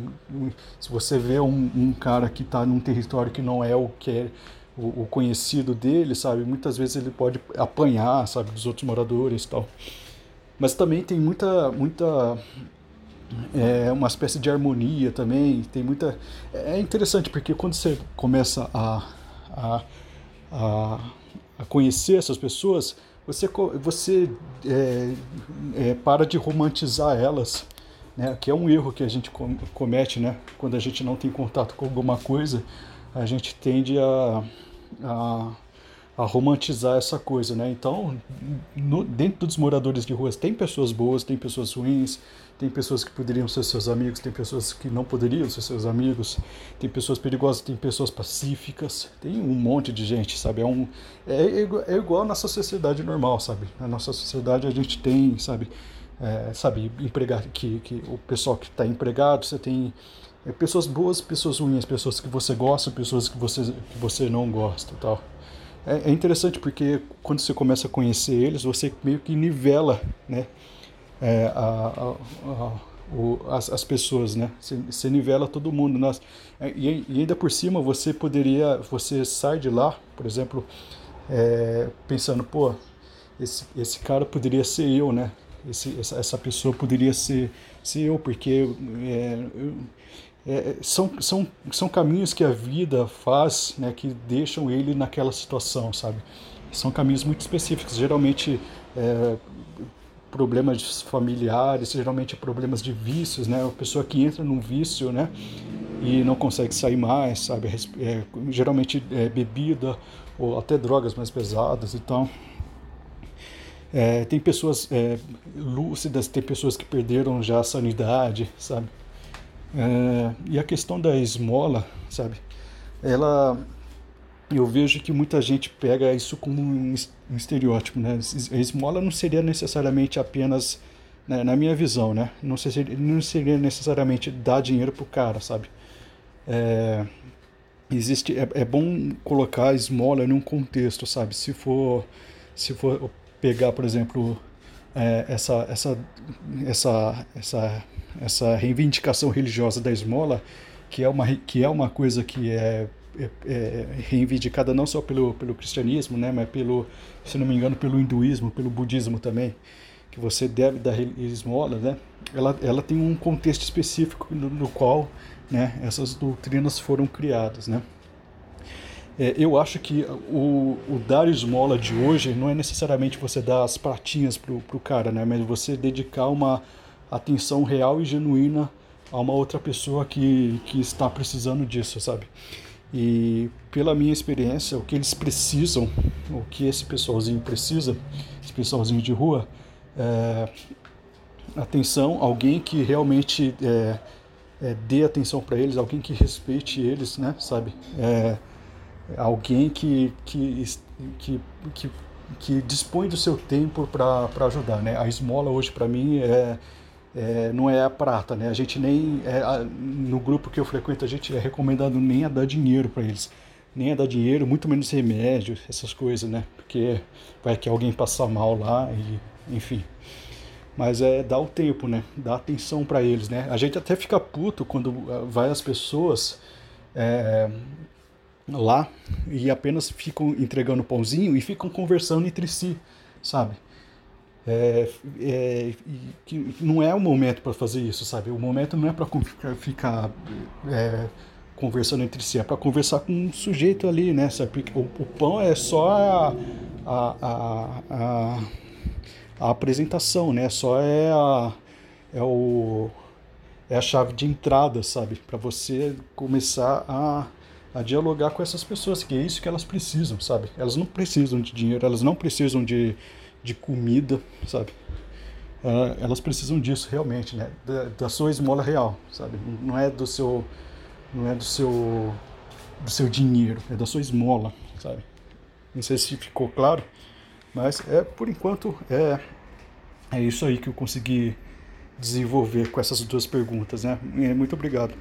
Se 0.79 0.91
você 0.91 1.17
vê 1.17 1.39
um, 1.39 1.71
um 1.75 1.93
cara 1.93 2.29
que 2.29 2.43
está 2.43 2.65
num 2.65 2.79
território 2.79 3.31
que 3.31 3.41
não 3.41 3.63
é 3.63 3.75
o 3.75 3.89
que 3.99 4.11
é 4.11 4.27
o, 4.77 5.03
o, 5.03 5.07
conhecido 5.09 5.73
dele, 5.73 6.15
sabe? 6.15 6.43
Muitas 6.43 6.77
vezes 6.77 6.95
ele 6.95 7.11
pode 7.11 7.39
apanhar, 7.57 8.27
sabe, 8.27 8.51
dos 8.51 8.65
outros 8.65 8.83
moradores, 8.83 9.43
e 9.43 9.47
tal. 9.47 9.67
Mas 10.59 10.73
também 10.73 11.03
tem 11.03 11.19
muita 11.19 11.71
muita 11.71 12.37
é 13.55 13.91
uma 13.91 14.07
espécie 14.07 14.39
de 14.39 14.49
harmonia 14.49 15.11
também. 15.11 15.63
Tem 15.71 15.83
muita. 15.83 16.17
É 16.53 16.79
interessante 16.79 17.29
porque 17.29 17.53
quando 17.53 17.73
você 17.73 17.97
começa 18.15 18.69
a, 18.73 19.07
a, 19.51 19.81
a, 20.51 20.99
a 21.59 21.65
conhecer 21.65 22.17
essas 22.17 22.37
pessoas, 22.37 22.95
você, 23.25 23.49
você 23.81 24.29
é, 24.65 25.13
é, 25.75 25.93
para 25.93 26.25
de 26.25 26.37
romantizar 26.37 27.17
elas, 27.17 27.65
né? 28.17 28.37
Que 28.39 28.51
é 28.51 28.53
um 28.53 28.69
erro 28.69 28.91
que 28.91 29.03
a 29.03 29.07
gente 29.07 29.31
comete, 29.73 30.19
né? 30.19 30.37
Quando 30.57 30.75
a 30.75 30.79
gente 30.79 31.03
não 31.03 31.15
tem 31.15 31.31
contato 31.31 31.75
com 31.75 31.85
alguma 31.85 32.17
coisa, 32.17 32.63
a 33.15 33.25
gente 33.25 33.55
tende 33.55 33.97
a, 33.97 34.43
a 35.03 35.51
a 36.17 36.23
romantizar 36.25 36.97
essa 36.97 37.17
coisa, 37.17 37.55
né? 37.55 37.71
Então, 37.71 38.15
no, 38.75 39.03
dentro 39.03 39.47
dos 39.47 39.57
moradores 39.57 40.05
de 40.05 40.13
ruas 40.13 40.35
tem 40.35 40.53
pessoas 40.53 40.91
boas, 40.91 41.23
tem 41.23 41.35
pessoas 41.35 41.73
ruins, 41.73 42.19
tem 42.59 42.69
pessoas 42.69 43.03
que 43.03 43.09
poderiam 43.09 43.47
ser 43.47 43.63
seus 43.63 43.87
amigos, 43.89 44.19
tem 44.19 44.31
pessoas 44.31 44.73
que 44.73 44.89
não 44.89 45.03
poderiam 45.03 45.49
ser 45.49 45.61
seus 45.61 45.85
amigos, 45.85 46.37
tem 46.79 46.89
pessoas 46.89 47.17
perigosas, 47.17 47.61
tem 47.61 47.75
pessoas 47.75 48.11
pacíficas, 48.11 49.09
tem 49.19 49.41
um 49.41 49.55
monte 49.55 49.91
de 49.91 50.05
gente, 50.05 50.37
sabe? 50.37 50.61
É, 50.61 50.65
um, 50.65 50.87
é, 51.27 51.67
é 51.87 51.97
igual 51.97 52.21
a 52.21 52.25
nossa 52.25 52.47
sociedade 52.47 53.01
normal, 53.01 53.39
sabe? 53.39 53.67
Na 53.79 53.87
nossa 53.87 54.13
sociedade 54.13 54.67
a 54.67 54.71
gente 54.71 54.99
tem, 54.99 55.37
sabe? 55.39 55.67
É, 56.21 56.53
sabe, 56.53 56.91
empregar, 56.99 57.43
que, 57.51 57.79
que 57.79 58.03
o 58.07 58.19
pessoal 58.19 58.55
que 58.55 58.67
está 58.67 58.85
empregado, 58.85 59.45
você 59.45 59.57
tem 59.57 59.91
é, 60.45 60.51
pessoas 60.51 60.85
boas, 60.85 61.19
pessoas 61.19 61.59
ruins, 61.59 61.85
pessoas 61.85 62.19
que 62.19 62.27
você 62.27 62.53
gosta, 62.53 62.91
pessoas 62.91 63.27
que 63.27 63.37
você, 63.37 63.63
que 63.63 63.97
você 63.97 64.29
não 64.29 64.49
gosta 64.51 64.93
tal. 65.01 65.21
É, 65.85 66.09
é 66.09 66.11
interessante 66.11 66.59
porque 66.59 67.01
quando 67.21 67.39
você 67.39 67.53
começa 67.53 67.87
a 67.87 67.89
conhecer 67.89 68.33
eles, 68.33 68.63
você 68.63 68.93
meio 69.03 69.19
que 69.19 69.35
nivela, 69.35 70.01
né? 70.27 70.47
É, 71.21 71.51
a, 71.55 72.15
a, 72.45 72.71
a, 73.51 73.55
as, 73.55 73.69
as, 73.69 73.83
pessoas, 73.83 74.35
né? 74.35 74.49
Você, 74.59 74.75
você, 74.89 75.09
nivela 75.09 75.47
todo 75.47 75.71
mundo. 75.71 75.99
Nas, 75.99 76.21
é, 76.59 76.71
e, 76.75 77.05
e, 77.07 77.19
ainda 77.19 77.35
por 77.35 77.51
cima 77.51 77.81
você 77.81 78.13
poderia, 78.13 78.77
você 78.77 79.23
sai 79.25 79.59
de 79.59 79.69
lá, 79.69 79.97
por 80.15 80.25
exemplo, 80.25 80.65
é, 81.29 81.89
pensando, 82.07 82.43
pô, 82.43 82.73
esse, 83.39 83.65
esse 83.77 83.99
cara 83.99 84.25
poderia 84.25 84.63
ser 84.63 84.87
eu, 84.89 85.11
né? 85.11 85.31
Esse, 85.69 85.97
essa, 85.99 86.17
essa 86.17 86.37
pessoa 86.37 86.73
poderia 86.73 87.13
ser, 87.13 87.51
ser 87.83 88.01
eu, 88.01 88.17
porque 88.17 88.69
é, 89.03 89.45
é, 90.45 90.75
são, 90.81 91.11
são, 91.21 91.47
são 91.71 91.87
caminhos 91.87 92.33
que 92.33 92.43
a 92.43 92.51
vida 92.51 93.07
faz 93.07 93.75
né, 93.77 93.93
que 93.95 94.07
deixam 94.27 94.69
ele 94.69 94.93
naquela 94.93 95.31
situação, 95.31 95.93
sabe? 95.93 96.17
São 96.71 96.91
caminhos 96.91 97.23
muito 97.23 97.41
específicos, 97.41 97.95
geralmente 97.95 98.59
é, 98.97 99.35
problemas 100.31 101.01
familiares, 101.03 101.91
geralmente 101.91 102.35
problemas 102.35 102.81
de 102.81 102.91
vícios, 102.91 103.47
né? 103.47 103.63
A 103.63 103.69
pessoa 103.69 104.03
que 104.03 104.23
entra 104.23 104.43
num 104.43 104.59
vício, 104.59 105.11
né? 105.11 105.29
E 106.01 106.23
não 106.23 106.35
consegue 106.35 106.73
sair 106.73 106.97
mais, 106.97 107.41
sabe? 107.41 107.69
É, 107.99 108.23
geralmente 108.49 109.03
é 109.11 109.29
bebida 109.29 109.95
ou 110.37 110.57
até 110.57 110.77
drogas 110.77 111.13
mais 111.13 111.29
pesadas, 111.29 111.93
então... 111.93 112.29
É, 113.93 114.25
tem 114.25 114.39
pessoas 114.39 114.91
é, 114.91 115.19
lúcidas, 115.55 116.27
tem 116.27 116.41
pessoas 116.41 116.75
que 116.75 116.83
perderam 116.83 117.43
já 117.43 117.59
a 117.59 117.63
sanidade, 117.63 118.49
sabe? 118.57 118.87
É, 119.75 120.33
e 120.49 120.57
a 120.57 120.63
questão 120.63 120.99
da 120.99 121.15
esmola, 121.15 121.85
sabe? 122.09 122.37
Ela, 123.03 123.55
eu 124.49 124.65
vejo 124.65 124.99
que 124.99 125.11
muita 125.11 125.39
gente 125.41 125.69
pega 125.69 126.11
isso 126.11 126.35
como 126.35 126.59
um, 126.59 126.95
estereótipo, 127.35 127.99
né? 127.99 128.19
A 128.51 128.55
esmola 128.55 128.99
não 128.99 129.11
seria 129.11 129.43
necessariamente 129.43 130.19
apenas, 130.19 130.79
né, 131.27 131.43
na 131.43 131.55
minha 131.55 131.75
visão, 131.75 132.15
né? 132.15 132.31
Não 132.41 132.57
seria, 132.57 132.97
não 132.97 133.21
seria 133.21 133.59
necessariamente 133.59 134.31
dar 134.31 134.61
dinheiro 134.61 134.91
pro 134.91 135.05
cara, 135.05 135.39
sabe? 135.39 135.69
É, 136.47 137.05
existe, 137.91 138.37
é, 138.37 138.49
é 138.55 138.65
bom 138.65 139.11
colocar 139.23 139.69
a 139.69 139.73
esmola 139.75 140.25
num 140.25 140.41
contexto, 140.41 141.05
sabe? 141.05 141.35
Se 141.35 141.53
for, 141.53 142.05
se 142.55 142.73
for 142.73 143.11
pegar, 143.43 143.73
por 143.73 143.83
exemplo, 143.83 144.39
é, 144.95 145.25
essa, 145.27 145.67
essa, 145.69 145.97
essa, 146.65 147.25
essa 147.35 147.83
essa 148.21 148.55
reivindicação 148.55 149.29
religiosa 149.29 149.81
da 149.81 149.91
esmola, 149.91 150.41
que 150.89 151.03
é 151.03 151.09
uma, 151.09 151.35
que 151.35 151.63
é 151.63 151.69
uma 151.69 151.89
coisa 151.89 152.23
que 152.23 152.51
é, 152.51 152.87
é, 153.17 153.29
é 153.45 153.87
reivindicada 153.97 154.73
não 154.73 154.85
só 154.85 155.01
pelo, 155.01 155.33
pelo 155.33 155.55
cristianismo, 155.55 156.17
né, 156.17 156.31
mas 156.31 156.47
pelo, 156.49 156.85
se 157.25 157.37
não 157.37 157.45
me 157.45 157.55
engano, 157.55 157.75
pelo 157.75 157.99
hinduísmo, 157.99 158.51
pelo 158.51 158.69
budismo 158.69 159.19
também, 159.19 159.55
que 160.11 160.19
você 160.19 160.47
deve 160.47 160.77
dar 160.79 160.99
esmola, 161.17 161.77
né, 161.77 161.97
ela, 162.33 162.57
ela 162.61 162.81
tem 162.81 162.97
um 162.97 163.15
contexto 163.15 163.63
específico 163.63 164.27
no, 164.29 164.49
no 164.49 164.69
qual 164.69 165.09
né, 165.49 165.79
essas 165.83 166.13
doutrinas 166.13 166.77
foram 166.77 167.07
criadas, 167.07 167.67
né. 167.67 167.81
É, 169.19 169.35
eu 169.37 169.57
acho 169.59 169.77
que 169.79 170.03
o, 170.29 170.77
o, 170.89 171.01
dar 171.07 171.27
esmola 171.27 171.77
de 171.77 171.93
hoje 171.93 172.33
não 172.33 172.49
é 172.49 172.55
necessariamente 172.55 173.17
você 173.17 173.41
dar 173.41 173.63
as 173.63 173.77
pratinhas 173.77 174.37
pro, 174.37 174.59
pro 174.61 174.79
cara, 174.79 175.11
né? 175.11 175.23
Mas 175.23 175.41
você 175.41 175.77
dedicar 175.77 176.27
uma, 176.27 176.63
atenção 177.13 177.63
real 177.63 178.01
e 178.01 178.05
genuína 178.05 178.69
a 179.11 179.19
uma 179.19 179.33
outra 179.33 179.59
pessoa 179.59 180.03
que, 180.03 180.59
que 180.65 180.79
está 180.79 181.07
precisando 181.07 181.65
disso, 181.65 181.99
sabe? 181.99 182.27
E 182.91 183.49
pela 183.71 183.93
minha 183.93 184.11
experiência, 184.11 184.77
o 184.77 184.81
que 184.81 184.95
eles 184.95 185.13
precisam, 185.13 185.89
o 186.31 186.41
que 186.49 186.67
esse 186.67 186.85
pessoalzinho 186.85 187.39
precisa, 187.39 187.95
esse 188.43 188.51
pessoalzinho 188.51 189.01
de 189.01 189.13
rua, 189.13 189.47
é 189.95 190.49
atenção, 191.55 192.17
alguém 192.19 192.59
que 192.59 192.81
realmente 192.81 193.53
é, 193.61 193.99
é, 194.59 194.75
dê 194.87 195.03
atenção 195.03 195.39
para 195.39 195.57
eles, 195.57 195.77
alguém 195.77 196.01
que 196.01 196.13
respeite 196.13 196.81
eles, 196.81 197.19
né, 197.19 197.35
sabe? 197.37 197.71
É, 197.99 198.37
alguém 199.17 199.69
que, 199.69 200.13
que, 200.25 200.65
que, 201.17 201.41
que, 201.73 201.91
que 202.39 202.61
dispõe 202.61 203.07
do 203.07 203.17
seu 203.17 203.37
tempo 203.37 203.87
para 203.87 204.45
ajudar, 204.47 204.81
né? 204.81 204.97
A 204.97 205.07
esmola 205.07 205.49
hoje 205.49 205.71
para 205.71 205.87
mim 205.87 206.19
é 206.19 206.57
é, 207.15 207.51
não 207.53 207.69
é 207.69 207.83
a 207.83 207.89
prata, 207.89 208.35
né? 208.35 208.49
A 208.49 208.53
gente 208.53 208.79
nem 208.79 209.21
é, 209.25 209.41
no 209.63 210.19
grupo 210.19 210.49
que 210.49 210.59
eu 210.59 210.65
frequento 210.65 211.05
a 211.05 211.07
gente 211.07 211.35
é 211.35 211.39
recomendado 211.39 211.99
nem 211.99 212.25
a 212.25 212.29
dar 212.29 212.45
dinheiro 212.45 212.89
para 212.89 213.03
eles, 213.03 213.31
nem 213.75 213.91
a 213.91 213.95
dar 213.95 214.07
dinheiro, 214.07 214.47
muito 214.47 214.67
menos 214.67 214.89
remédio, 214.89 215.57
essas 215.69 215.93
coisas, 215.93 216.29
né? 216.29 216.43
Porque 216.55 217.01
vai 217.43 217.55
que 217.55 217.69
alguém 217.69 217.91
passar 217.91 218.27
mal 218.27 218.57
lá 218.57 218.89
e 218.91 219.55
enfim. 219.55 219.83
Mas 220.75 221.01
é 221.01 221.21
dar 221.21 221.37
o 221.37 221.45
tempo, 221.45 221.87
né? 221.87 222.03
Dar 222.17 222.35
atenção 222.35 222.83
para 222.83 223.03
eles, 223.03 223.29
né? 223.29 223.47
A 223.51 223.57
gente 223.57 223.77
até 223.77 223.95
fica 223.95 224.19
puto 224.19 224.65
quando 224.65 224.91
ah, 225.11 225.23
vai 225.27 225.49
as 225.49 225.61
pessoas 225.61 226.39
é, 226.95 227.49
lá 228.47 228.89
e 229.27 229.49
apenas 229.49 229.89
ficam 229.89 230.29
entregando 230.29 230.83
pãozinho 230.83 231.35
e 231.35 231.41
ficam 231.41 231.69
conversando 231.69 232.27
entre 232.27 232.47
si, 232.47 232.77
sabe? 233.21 233.55
É, 234.45 234.89
é, 235.21 235.73
que 236.25 236.55
não 236.59 236.83
é 236.83 236.93
o 236.93 236.99
momento 236.99 237.41
para 237.41 237.53
fazer 237.53 237.81
isso, 237.81 238.03
sabe? 238.03 238.29
O 238.29 238.37
momento 238.37 238.75
não 238.75 238.89
é 238.89 238.93
para 238.93 239.07
ficar 239.55 240.11
é, 240.67 241.05
conversando 241.55 242.03
entre 242.03 242.21
si, 242.21 242.39
é 242.39 242.43
para 242.43 242.57
conversar 242.57 242.99
com 242.99 243.13
um 243.13 243.31
sujeito 243.31 243.87
ali, 243.87 244.11
né? 244.11 244.29
Sabe? 244.29 244.65
O, 244.75 244.81
o 244.81 245.05
pão 245.05 245.39
é 245.39 245.55
só 245.55 245.91
a, 245.91 246.35
a, 246.85 247.79
a, 247.89 248.43
a 249.39 249.49
apresentação, 249.49 250.33
né? 250.33 250.49
Só 250.49 250.81
é 250.81 251.09
a, 251.09 251.53
é 252.13 252.21
o, 252.21 252.89
é 253.69 253.77
a 253.77 253.81
chave 253.81 254.11
de 254.11 254.25
entrada, 254.25 254.83
sabe? 254.83 255.15
Para 255.15 255.37
você 255.37 255.95
começar 256.17 256.83
a, 256.85 257.27
a 257.73 257.81
dialogar 257.81 258.31
com 258.31 258.43
essas 258.43 258.63
pessoas, 258.63 259.03
que 259.03 259.15
é 259.15 259.21
isso 259.21 259.41
que 259.41 259.47
elas 259.47 259.63
precisam, 259.63 260.19
sabe? 260.19 260.49
Elas 260.57 260.75
não 260.75 260.85
precisam 260.85 261.41
de 261.41 261.51
dinheiro, 261.51 261.85
elas 261.85 262.01
não 262.01 262.15
precisam 262.15 262.63
de 262.63 262.95
de 263.43 263.53
comida, 263.53 264.21
sabe? 264.47 264.71
Uh, 265.63 265.95
elas 265.99 266.19
precisam 266.19 266.59
disso 266.59 266.87
realmente, 266.89 267.35
né? 267.35 267.51
Da, 267.65 267.85
da, 267.85 268.09
sua 268.09 268.31
esmola 268.31 268.63
real, 268.63 268.97
sabe? 269.11 269.37
Não 269.61 269.77
é 269.77 269.89
do 269.89 270.07
seu, 270.07 270.43
não 271.13 271.29
é 271.29 271.35
do 271.35 271.43
seu, 271.43 272.13
do 272.81 272.89
seu 272.89 273.09
dinheiro, 273.09 273.61
é 273.69 273.75
da 273.75 273.85
sua 273.85 274.01
esmola, 274.01 274.53
sabe? 274.79 275.03
Não 275.75 275.81
sei 275.81 275.97
se 275.97 276.15
ficou 276.17 276.49
claro, 276.49 276.83
mas 277.53 277.81
é 277.89 278.01
por 278.01 278.29
enquanto 278.29 278.75
é 278.89 279.19
é 280.11 280.21
isso 280.21 280.45
aí 280.45 280.57
que 280.57 280.67
eu 280.67 280.73
consegui 280.73 281.35
desenvolver 281.97 282.69
com 282.69 282.79
essas 282.79 283.01
duas 283.01 283.25
perguntas, 283.25 283.83
né? 283.83 283.97
Muito 284.03 284.53
obrigado. 284.53 284.93